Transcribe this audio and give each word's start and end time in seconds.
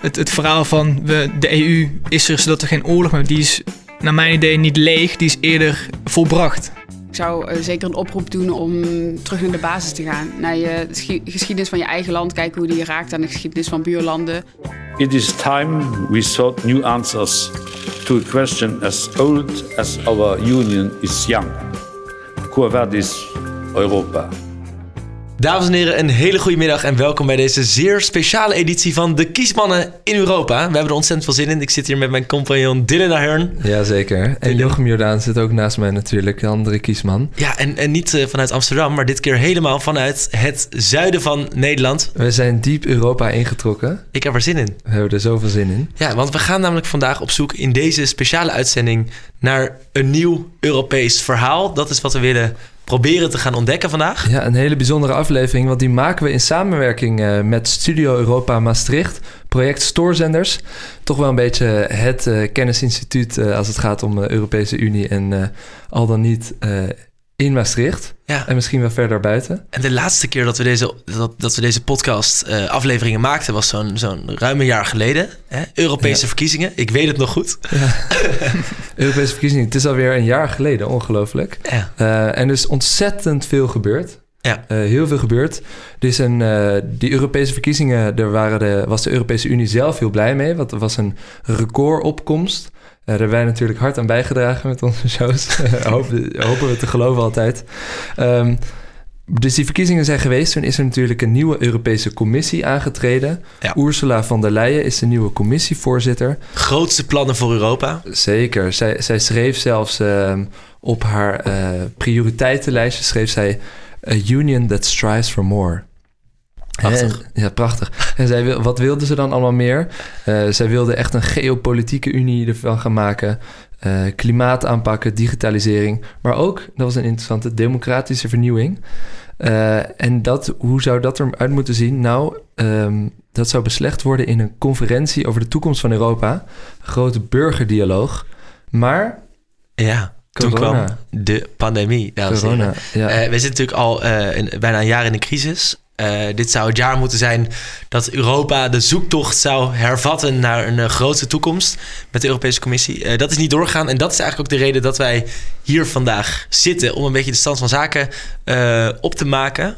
het, 0.00 0.16
het 0.16 0.30
verhaal 0.30 0.64
van 0.64 1.00
we, 1.04 1.30
de 1.38 1.64
EU 1.64 2.00
is 2.08 2.28
er 2.28 2.38
zodat 2.38 2.62
er 2.62 2.68
geen 2.68 2.84
oorlog 2.84 3.12
meer 3.12 3.26
die 3.26 3.38
is 3.38 3.62
naar 4.00 4.14
mijn 4.14 4.32
idee 4.32 4.56
niet 4.56 4.76
leeg, 4.76 5.16
die 5.16 5.28
is 5.28 5.36
eerder 5.40 5.88
volbracht. 6.04 6.72
Ik 7.08 7.14
zou 7.14 7.50
uh, 7.50 7.60
zeker 7.60 7.88
een 7.88 7.94
oproep 7.94 8.30
doen 8.30 8.50
om 8.50 8.82
terug 9.22 9.40
naar 9.40 9.50
de 9.50 9.58
basis 9.58 9.92
te 9.92 10.02
gaan. 10.02 10.30
Naar 10.40 10.56
je 10.56 10.86
geschiedenis 11.24 11.68
van 11.68 11.78
je 11.78 11.84
eigen 11.84 12.12
land, 12.12 12.32
kijken 12.32 12.60
hoe 12.60 12.70
die 12.70 12.84
raakt 12.84 13.12
aan 13.12 13.20
de 13.20 13.26
geschiedenis 13.26 13.68
van 13.68 13.82
buurlanden. 13.82 14.44
It 14.96 15.14
is 15.14 15.32
time 15.36 16.06
we 16.08 16.22
sought 16.22 16.64
new 16.64 16.84
answers 16.84 17.50
to 18.04 18.16
a 18.16 18.22
question 18.30 18.82
as 18.82 19.08
old 19.16 19.76
as 19.76 20.06
our 20.06 20.38
union 20.38 20.92
is 21.00 21.26
young. 21.26 21.46
Quo 22.50 22.70
vadis 22.70 23.26
Europa? 23.74 24.28
Dames 25.40 25.66
en 25.66 25.72
heren, 25.72 25.98
een 25.98 26.08
hele 26.08 26.38
goede 26.38 26.56
middag 26.56 26.84
en 26.84 26.96
welkom 26.96 27.26
bij 27.26 27.36
deze 27.36 27.64
zeer 27.64 28.00
speciale 28.00 28.54
editie 28.54 28.94
van 28.94 29.14
de 29.14 29.24
Kiesmannen 29.24 29.92
in 30.04 30.16
Europa. 30.16 30.56
We 30.56 30.62
hebben 30.62 30.84
er 30.84 30.92
ontzettend 30.92 31.24
veel 31.24 31.44
zin 31.44 31.48
in. 31.54 31.60
Ik 31.60 31.70
zit 31.70 31.86
hier 31.86 31.98
met 31.98 32.10
mijn 32.10 32.26
compagnon 32.26 32.84
Dylan 32.84 33.12
Ahern. 33.12 33.58
Jazeker. 33.62 34.36
En 34.40 34.56
Jochem 34.56 34.86
Jordaan 34.86 35.20
zit 35.20 35.38
ook 35.38 35.52
naast 35.52 35.78
mij 35.78 35.90
natuurlijk, 35.90 36.40
de 36.40 36.46
andere 36.46 36.78
kiesman. 36.78 37.30
Ja, 37.34 37.58
en, 37.58 37.76
en 37.76 37.90
niet 37.90 38.12
uh, 38.12 38.26
vanuit 38.26 38.50
Amsterdam, 38.50 38.94
maar 38.94 39.04
dit 39.04 39.20
keer 39.20 39.36
helemaal 39.36 39.80
vanuit 39.80 40.28
het 40.30 40.66
zuiden 40.70 41.22
van 41.22 41.48
Nederland. 41.54 42.10
We 42.14 42.30
zijn 42.30 42.60
diep 42.60 42.86
Europa 42.86 43.30
ingetrokken. 43.30 44.04
Ik 44.10 44.22
heb 44.22 44.34
er 44.34 44.40
zin 44.40 44.56
in. 44.56 44.76
We 44.84 44.90
hebben 44.90 45.10
er 45.10 45.20
zoveel 45.20 45.48
zin 45.48 45.70
in. 45.70 45.90
Ja, 45.94 46.14
want 46.14 46.30
we 46.30 46.38
gaan 46.38 46.60
namelijk 46.60 46.86
vandaag 46.86 47.20
op 47.20 47.30
zoek 47.30 47.52
in 47.52 47.72
deze 47.72 48.06
speciale 48.06 48.50
uitzending 48.50 49.10
naar 49.40 49.76
een 49.92 50.10
nieuw 50.10 50.50
Europees 50.60 51.22
verhaal. 51.22 51.74
Dat 51.74 51.90
is 51.90 52.00
wat 52.00 52.12
we 52.12 52.18
willen 52.18 52.56
proberen 52.88 53.30
te 53.30 53.38
gaan 53.38 53.54
ontdekken 53.54 53.90
vandaag. 53.90 54.30
Ja, 54.30 54.46
een 54.46 54.54
hele 54.54 54.76
bijzondere 54.76 55.12
aflevering, 55.12 55.66
want 55.66 55.78
die 55.78 55.88
maken 55.88 56.24
we 56.24 56.32
in 56.32 56.40
samenwerking 56.40 57.20
uh, 57.20 57.40
met 57.40 57.68
Studio 57.68 58.16
Europa 58.16 58.60
Maastricht, 58.60 59.20
project 59.48 59.82
Stoorzenders. 59.82 60.58
Toch 61.02 61.16
wel 61.16 61.28
een 61.28 61.34
beetje 61.34 61.66
het 61.88 62.26
uh, 62.26 62.48
kennisinstituut 62.52 63.36
uh, 63.36 63.56
als 63.56 63.68
het 63.68 63.78
gaat 63.78 64.02
om 64.02 64.14
de 64.14 64.30
Europese 64.30 64.76
Unie 64.78 65.08
en 65.08 65.52
al 65.88 66.06
dan 66.06 66.20
niet 66.20 66.54
in 67.42 67.52
Maastricht. 67.52 68.14
Ja. 68.24 68.46
En 68.46 68.54
misschien 68.54 68.80
wel 68.80 68.90
verder 68.90 69.20
buiten. 69.20 69.66
En 69.70 69.80
de 69.80 69.90
laatste 69.90 70.28
keer 70.28 70.44
dat 70.44 70.58
we 70.58 70.64
deze, 70.64 70.94
dat, 71.04 71.34
dat 71.36 71.54
we 71.54 71.60
deze 71.60 71.82
podcast 71.82 72.44
uh, 72.48 72.68
afleveringen 72.68 73.20
maakten... 73.20 73.54
was 73.54 73.68
zo'n 73.68 73.98
zo'n 73.98 74.30
ruim 74.34 74.60
een 74.60 74.66
jaar 74.66 74.86
geleden. 74.86 75.28
Hè? 75.48 75.62
Europese 75.74 76.26
verkiezingen. 76.26 76.72
Ik 76.74 76.90
weet 76.90 77.06
het 77.06 77.16
nog 77.16 77.30
goed. 77.30 77.58
Ja. 77.70 77.94
Europese 79.04 79.30
verkiezingen. 79.30 79.64
Het 79.64 79.74
is 79.74 79.86
alweer 79.86 80.16
een 80.16 80.24
jaar 80.24 80.48
geleden. 80.48 80.88
Ongelooflijk. 80.88 81.58
Ja. 81.62 81.92
Uh, 82.00 82.38
en 82.38 82.48
er 82.48 82.54
is 82.54 82.66
ontzettend 82.66 83.46
veel 83.46 83.68
gebeurd. 83.68 84.18
Ja. 84.40 84.64
Uh, 84.68 84.78
heel 84.78 85.06
veel 85.06 85.18
gebeurd. 85.18 85.62
Dus 85.98 86.18
een, 86.18 86.38
die 86.98 87.12
Europese 87.12 87.52
verkiezingen, 87.52 88.16
daar 88.16 88.30
waren 88.30 88.58
de, 88.58 88.84
was 88.86 89.02
de 89.02 89.10
Europese 89.10 89.48
Unie 89.48 89.66
zelf 89.66 89.98
heel 89.98 90.10
blij 90.10 90.34
mee. 90.34 90.54
Want 90.54 90.72
er 90.72 90.78
was 90.78 90.96
een 90.96 91.16
recordopkomst. 91.42 92.70
Daar 93.08 93.18
hebben 93.18 93.36
wij 93.36 93.44
natuurlijk 93.44 93.78
hard 93.78 93.98
aan 93.98 94.06
bijgedragen 94.06 94.68
met 94.68 94.82
onze 94.82 95.08
shows. 95.08 95.56
hopen, 95.82 96.30
hopen 96.38 96.68
we 96.68 96.76
te 96.76 96.86
geloven 96.86 97.22
altijd. 97.22 97.64
Um, 98.18 98.58
dus 99.26 99.54
die 99.54 99.64
verkiezingen 99.64 100.04
zijn 100.04 100.18
geweest. 100.18 100.52
Toen 100.52 100.62
is 100.62 100.78
er 100.78 100.84
natuurlijk 100.84 101.22
een 101.22 101.32
nieuwe 101.32 101.62
Europese 101.62 102.14
Commissie 102.14 102.66
aangetreden. 102.66 103.44
Ja. 103.60 103.76
Ursula 103.76 104.24
von 104.24 104.40
der 104.40 104.50
Leyen 104.50 104.84
is 104.84 104.98
de 104.98 105.06
nieuwe 105.06 105.32
commissievoorzitter. 105.32 106.38
Grootste 106.54 107.06
plannen 107.06 107.36
voor 107.36 107.52
Europa. 107.52 108.02
Zeker. 108.04 108.72
Zij, 108.72 109.02
zij 109.02 109.18
schreef 109.18 109.56
zelfs 109.56 110.00
uh, 110.00 110.38
op 110.80 111.02
haar 111.02 111.46
uh, 111.46 111.68
prioriteitenlijstje... 111.96 113.04
schreef 113.04 113.30
zij... 113.30 113.58
A 114.08 114.14
union 114.28 114.66
that 114.66 114.84
strives 114.84 115.30
for 115.30 115.44
more. 115.44 115.82
Prachtig. 116.82 117.22
En, 117.32 117.42
ja, 117.42 117.50
prachtig. 117.50 118.14
En 118.16 118.26
zij, 118.26 118.56
wat 118.56 118.78
wilde 118.78 119.06
ze 119.06 119.14
dan 119.14 119.32
allemaal 119.32 119.52
meer? 119.52 119.86
Uh, 120.26 120.50
zij 120.50 120.68
wilde 120.68 120.94
echt 120.94 121.14
een 121.14 121.22
geopolitieke 121.22 122.12
unie 122.12 122.46
ervan 122.46 122.78
gaan 122.78 122.92
maken. 122.92 123.38
Uh, 123.86 124.02
klimaat 124.16 124.66
aanpakken, 124.66 125.14
digitalisering. 125.14 126.04
Maar 126.20 126.34
ook, 126.34 126.58
dat 126.58 126.86
was 126.86 126.94
een 126.94 127.04
interessante, 127.04 127.54
democratische 127.54 128.28
vernieuwing. 128.28 128.80
Uh, 129.38 130.00
en 130.00 130.22
dat, 130.22 130.54
hoe 130.58 130.82
zou 130.82 131.00
dat 131.00 131.20
eruit 131.20 131.50
moeten 131.50 131.74
zien? 131.74 132.00
Nou, 132.00 132.36
um, 132.54 133.12
dat 133.32 133.48
zou 133.48 133.62
beslecht 133.62 134.02
worden 134.02 134.26
in 134.26 134.40
een 134.40 134.58
conferentie 134.58 135.26
over 135.26 135.40
de 135.40 135.48
toekomst 135.48 135.80
van 135.80 135.92
Europa. 135.92 136.32
Een 136.32 136.40
grote 136.86 137.20
burgerdialoog. 137.20 138.26
Maar... 138.70 139.18
Ja. 139.74 140.14
Toen 140.30 140.52
kwam 140.52 140.84
de 141.10 141.48
pandemie. 141.56 142.12
Corona, 142.12 142.72
ja. 142.92 143.06
We 143.06 143.38
zitten 143.38 143.66
natuurlijk 143.66 143.78
al 143.78 143.98
bijna 144.60 144.80
een 144.80 144.86
jaar 144.86 145.06
in 145.06 145.12
de 145.12 145.18
crisis. 145.18 145.76
Uh, 146.00 146.26
dit 146.34 146.50
zou 146.50 146.68
het 146.68 146.76
jaar 146.76 146.98
moeten 146.98 147.18
zijn 147.18 147.48
dat 147.88 148.10
Europa 148.10 148.68
de 148.68 148.80
zoektocht 148.80 149.36
zou 149.36 149.74
hervatten 149.74 150.38
naar 150.38 150.66
een 150.66 150.78
uh, 150.78 150.84
grote 150.84 151.26
toekomst 151.26 151.76
met 152.10 152.22
de 152.22 152.28
Europese 152.28 152.60
Commissie. 152.60 153.04
Uh, 153.04 153.16
dat 153.16 153.30
is 153.30 153.36
niet 153.36 153.50
doorgegaan 153.50 153.88
en 153.88 153.96
dat 153.96 154.12
is 154.12 154.18
eigenlijk 154.18 154.52
ook 154.52 154.58
de 154.58 154.64
reden 154.64 154.82
dat 154.82 154.98
wij 154.98 155.26
hier 155.62 155.86
vandaag 155.86 156.46
zitten 156.48 156.94
om 156.94 157.04
een 157.04 157.12
beetje 157.12 157.30
de 157.30 157.36
stand 157.36 157.58
van 157.58 157.68
zaken 157.68 158.08
op 159.00 159.14
te 159.14 159.24
maken. 159.24 159.76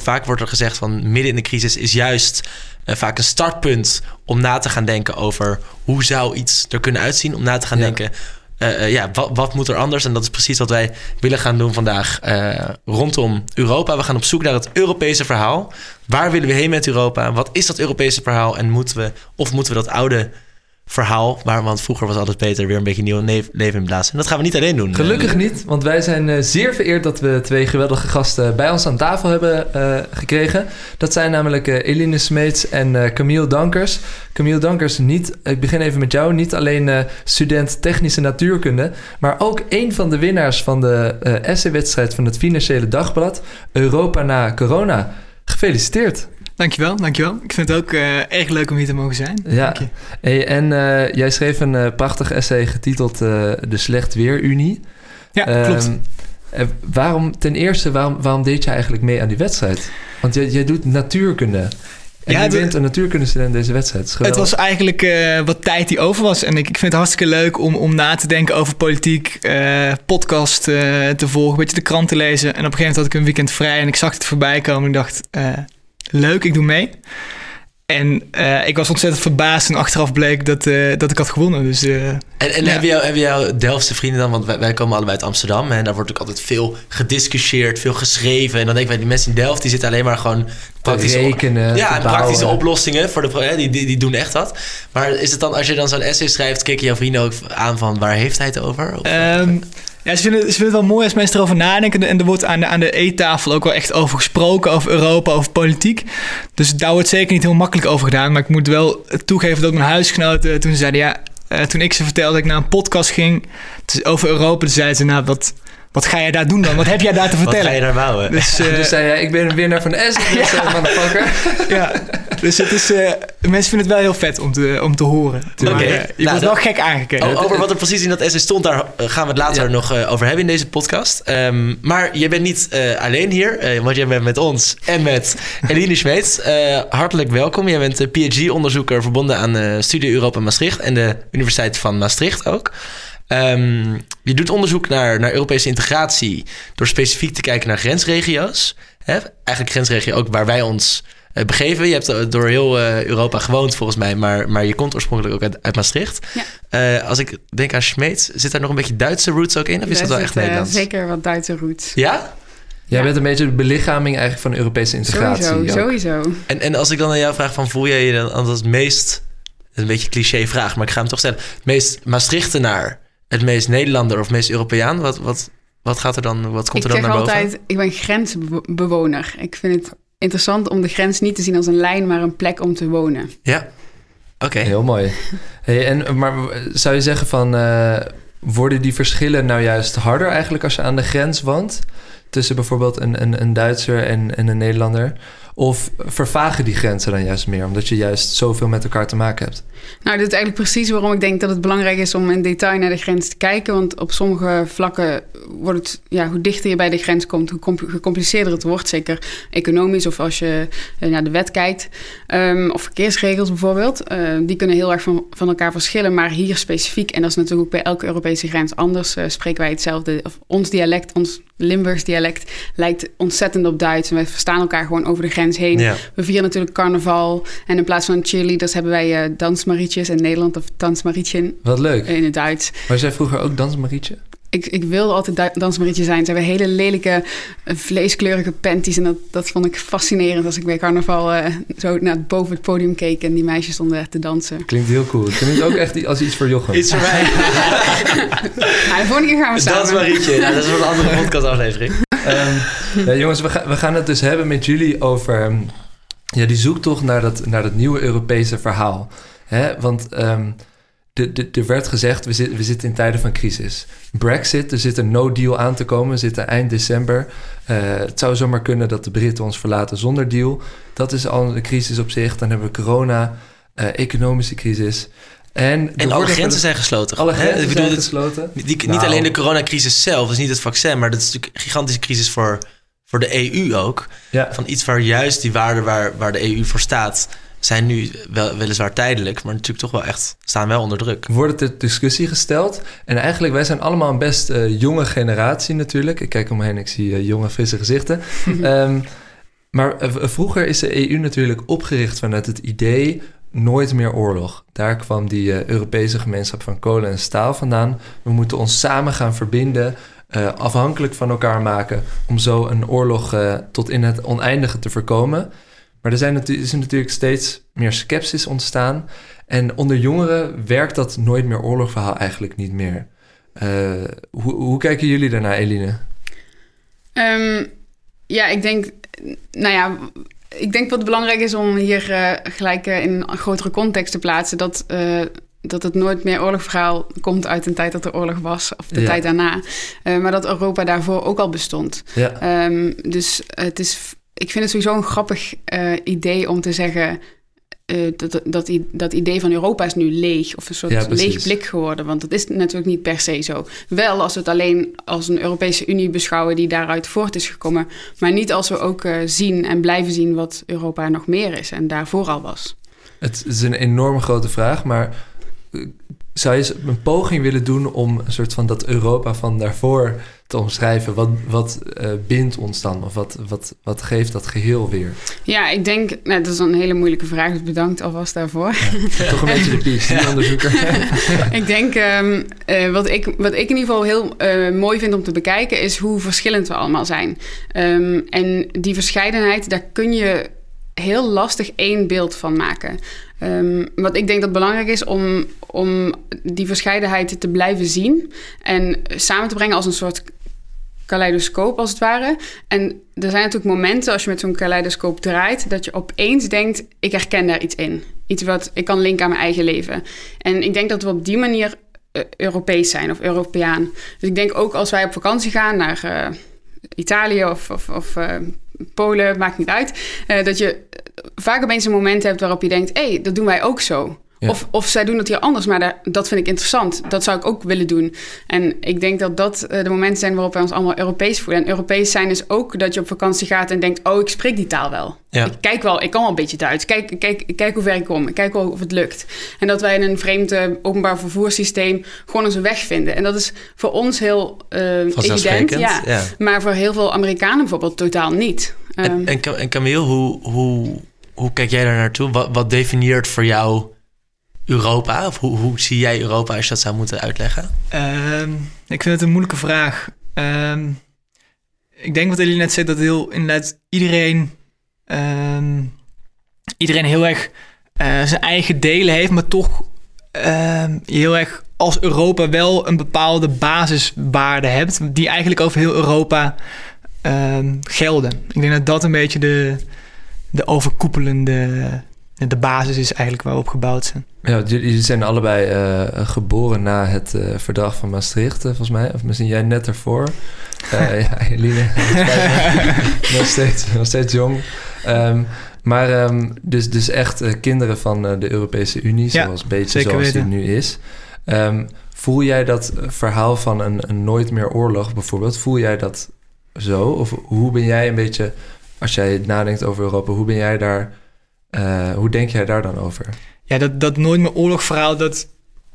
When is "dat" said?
10.12-10.22, 17.66-17.78, 19.82-19.92, 24.18-24.26, 27.02-27.20, 30.96-31.12, 80.44-80.66, 80.96-81.10, 109.62-109.72, 112.32-112.40, 128.08-128.20, 159.98-160.08, 169.46-169.68, 201.40-201.50, 217.20-217.30, 239.04-239.16, 239.30-239.50, 250.54-250.64, 257.20-257.46, 257.62-257.74, 268.88-269.04, 270.94-271.12, 281.10-281.20, 320.94-321.16, 334.58-334.84, 335.60-335.82, 337.92-338.04, 340.30-340.46, 348.16-348.40, 348.44-348.70, 348.90-349.12, 352.20-352.32, 368.66-368.86, 374.32-374.46, 376.42-376.52, 394.40-394.52, 405.70-405.84, 410.88-411.02, 420.44-420.58, 423.22-423.34, 426.02-426.28, 427.08-427.24, 429.18-429.36, 429.36-429.62, 432.78-432.94, 439.66-439.80, 443.22-443.34, 456.68-456.80, 462.86-462.98, 478.72-478.86, 478.86-479.04, 502.64-502.92, 505.96-506.30, 513.78-514.00, 514.00-514.16, 515.16-515.48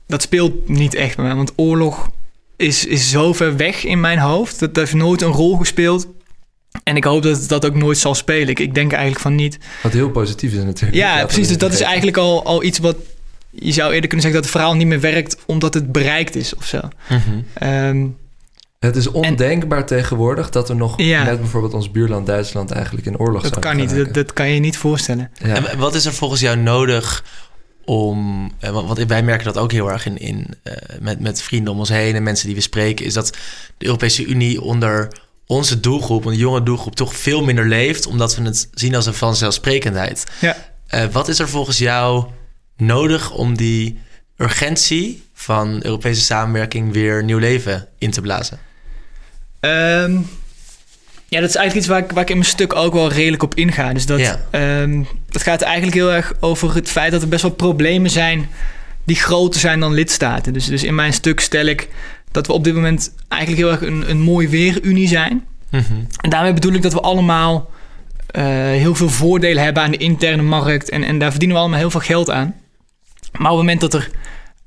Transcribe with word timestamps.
dat 0.07 0.21
speelt 0.21 0.69
niet 0.69 0.95
echt 0.95 1.15
bij 1.15 1.25
mij. 1.25 1.35
Want 1.35 1.53
oorlog 1.55 2.09
is, 2.55 2.85
is 2.85 3.09
zo 3.09 3.33
ver 3.33 3.57
weg 3.57 3.83
in 3.85 3.99
mijn 3.99 4.19
hoofd. 4.19 4.59
Dat, 4.59 4.73
dat 4.73 4.83
heeft 4.83 4.95
nooit 4.95 5.21
een 5.21 5.31
rol 5.31 5.57
gespeeld. 5.57 6.07
En 6.83 6.95
ik 6.95 7.03
hoop 7.03 7.23
dat 7.23 7.37
het 7.37 7.49
dat 7.49 7.65
ook 7.65 7.75
nooit 7.75 7.97
zal 7.97 8.15
spelen. 8.15 8.47
Ik, 8.47 8.59
ik 8.59 8.73
denk 8.73 8.91
eigenlijk 8.91 9.21
van 9.21 9.35
niet. 9.35 9.57
Wat 9.83 9.91
heel 9.91 10.09
positief 10.09 10.53
is 10.53 10.63
natuurlijk. 10.63 10.97
Ja, 10.97 11.25
precies. 11.25 11.47
Dus 11.47 11.57
dat 11.57 11.73
is 11.73 11.81
eigenlijk 11.81 12.17
al, 12.17 12.45
al 12.45 12.63
iets 12.63 12.79
wat... 12.79 12.95
Je 13.51 13.71
zou 13.71 13.93
eerder 13.93 14.09
kunnen 14.09 14.21
zeggen 14.21 14.41
dat 14.41 14.51
het 14.51 14.59
verhaal 14.59 14.75
niet 14.75 14.87
meer 14.87 14.99
werkt... 14.99 15.37
omdat 15.45 15.73
het 15.73 15.91
bereikt 15.91 16.35
is 16.35 16.55
of 16.55 16.65
zo. 16.65 16.79
Mm 17.09 18.15
het 18.79 18.95
is 18.95 19.07
ondenkbaar 19.07 19.85
tegenwoordig 19.85 20.49
dat 20.49 20.69
er 20.69 20.75
nog 20.75 20.97
met 20.97 21.39
bijvoorbeeld 21.39 21.73
ons 21.73 21.91
buurland 21.91 22.25
Duitsland 22.25 22.71
eigenlijk 22.71 23.05
in 23.05 23.17
oorlog 23.17 23.41
dat 23.41 23.59
kan 23.59 23.75
niet, 23.75 23.95
dat, 23.95 24.13
dat, 24.13 24.33
kan 24.33 24.49
je 24.49 24.59
niet 24.59 24.77
voorstellen. 24.77 25.31
En 25.41 25.77
wat 25.77 25.95
is 25.95 26.05
er 26.05 26.13
volgens 26.13 26.41
jou 26.41 26.57
nodig 26.57 27.23
om, 27.85 28.51
eh, 28.59 28.69
want 28.69 28.99
wij 28.99 29.23
merken 29.23 29.45
dat 29.45 29.57
ook 29.57 29.71
heel 29.71 29.91
erg 29.91 30.05
in, 30.05 30.17
in 30.17 30.47
uh, 30.63 30.73
met, 30.99 31.19
met 31.19 31.41
vrienden 31.41 31.73
om 31.73 31.79
ons 31.79 31.89
heen 31.89 32.15
en 32.15 32.23
mensen 32.23 32.45
die 32.45 32.55
we 32.55 32.61
spreken, 32.61 33.05
is 33.05 33.13
dat 33.13 33.37
de 33.77 33.85
Europese 33.85 34.25
Unie 34.25 34.61
onder 34.61 35.07
onze 35.45 35.79
doelgroep, 35.79 36.25
een 36.25 36.37
jonge 36.37 36.63
doelgroep, 36.63 36.95
toch 36.95 37.15
veel 37.15 37.43
minder 37.43 37.67
leeft, 37.67 38.07
omdat 38.07 38.35
we 38.35 38.43
het 38.43 38.69
zien 38.73 38.95
als 38.95 39.05
een 39.05 39.13
vanzelfsprekendheid. 39.13 40.23
Ja. 40.41 40.55
Uh, 40.93 41.05
wat 41.11 41.27
is 41.27 41.39
er 41.39 41.49
volgens 41.49 41.77
jou 41.77 42.25
nodig 42.77 43.31
om 43.31 43.57
die 43.57 43.99
urgentie 44.37 45.23
van 45.33 45.79
Europese 45.83 46.21
samenwerking 46.21 46.93
weer 46.93 47.23
nieuw 47.23 47.37
leven 47.37 47.87
in 47.97 48.11
te 48.11 48.21
blazen? 48.21 48.68
Um, 49.61 50.27
ja, 51.27 51.39
dat 51.39 51.49
is 51.49 51.55
eigenlijk 51.55 51.75
iets 51.75 51.87
waar 51.87 52.03
ik, 52.03 52.11
waar 52.11 52.23
ik 52.23 52.29
in 52.29 52.37
mijn 52.37 52.49
stuk 52.49 52.75
ook 52.75 52.93
wel 52.93 53.11
redelijk 53.11 53.43
op 53.43 53.55
inga. 53.55 53.93
Dus 53.93 54.05
dat, 54.05 54.19
ja. 54.19 54.81
um, 54.81 55.07
dat 55.29 55.43
gaat 55.43 55.61
eigenlijk 55.61 55.95
heel 55.95 56.11
erg 56.11 56.33
over 56.39 56.75
het 56.75 56.89
feit 56.89 57.11
dat 57.11 57.21
er 57.21 57.27
best 57.27 57.41
wel 57.41 57.51
problemen 57.51 58.09
zijn 58.09 58.49
die 59.03 59.15
groter 59.15 59.59
zijn 59.59 59.79
dan 59.79 59.93
lidstaten. 59.93 60.53
Dus, 60.53 60.65
dus 60.65 60.83
in 60.83 60.95
mijn 60.95 61.13
stuk 61.13 61.39
stel 61.39 61.65
ik 61.65 61.89
dat 62.31 62.47
we 62.47 62.53
op 62.53 62.63
dit 62.63 62.73
moment 62.73 63.13
eigenlijk 63.27 63.61
heel 63.61 63.71
erg 63.71 63.81
een, 63.81 64.09
een 64.09 64.21
mooi 64.21 64.49
weerunie 64.49 65.07
zijn. 65.07 65.45
Mm 65.69 65.83
-hmm. 65.87 66.07
En 66.21 66.29
daarmee 66.29 66.53
bedoel 66.53 66.73
ik 66.73 66.81
dat 66.81 66.93
we 66.93 66.99
allemaal 66.99 67.69
uh, 68.35 68.43
heel 68.53 68.95
veel 68.95 69.09
voordelen 69.09 69.63
hebben 69.63 69.83
aan 69.83 69.91
de 69.91 69.97
interne 69.97 70.41
markt. 70.41 70.89
En, 70.89 71.03
en 71.03 71.19
daar 71.19 71.29
verdienen 71.29 71.55
we 71.57 71.61
allemaal 71.61 71.79
heel 71.79 71.91
veel 71.91 71.99
geld 71.99 72.29
aan. 72.29 72.55
Maar 73.31 73.51
op 73.51 73.57
het 73.57 73.65
moment 73.65 73.81
dat 73.81 73.93
er 73.93 74.09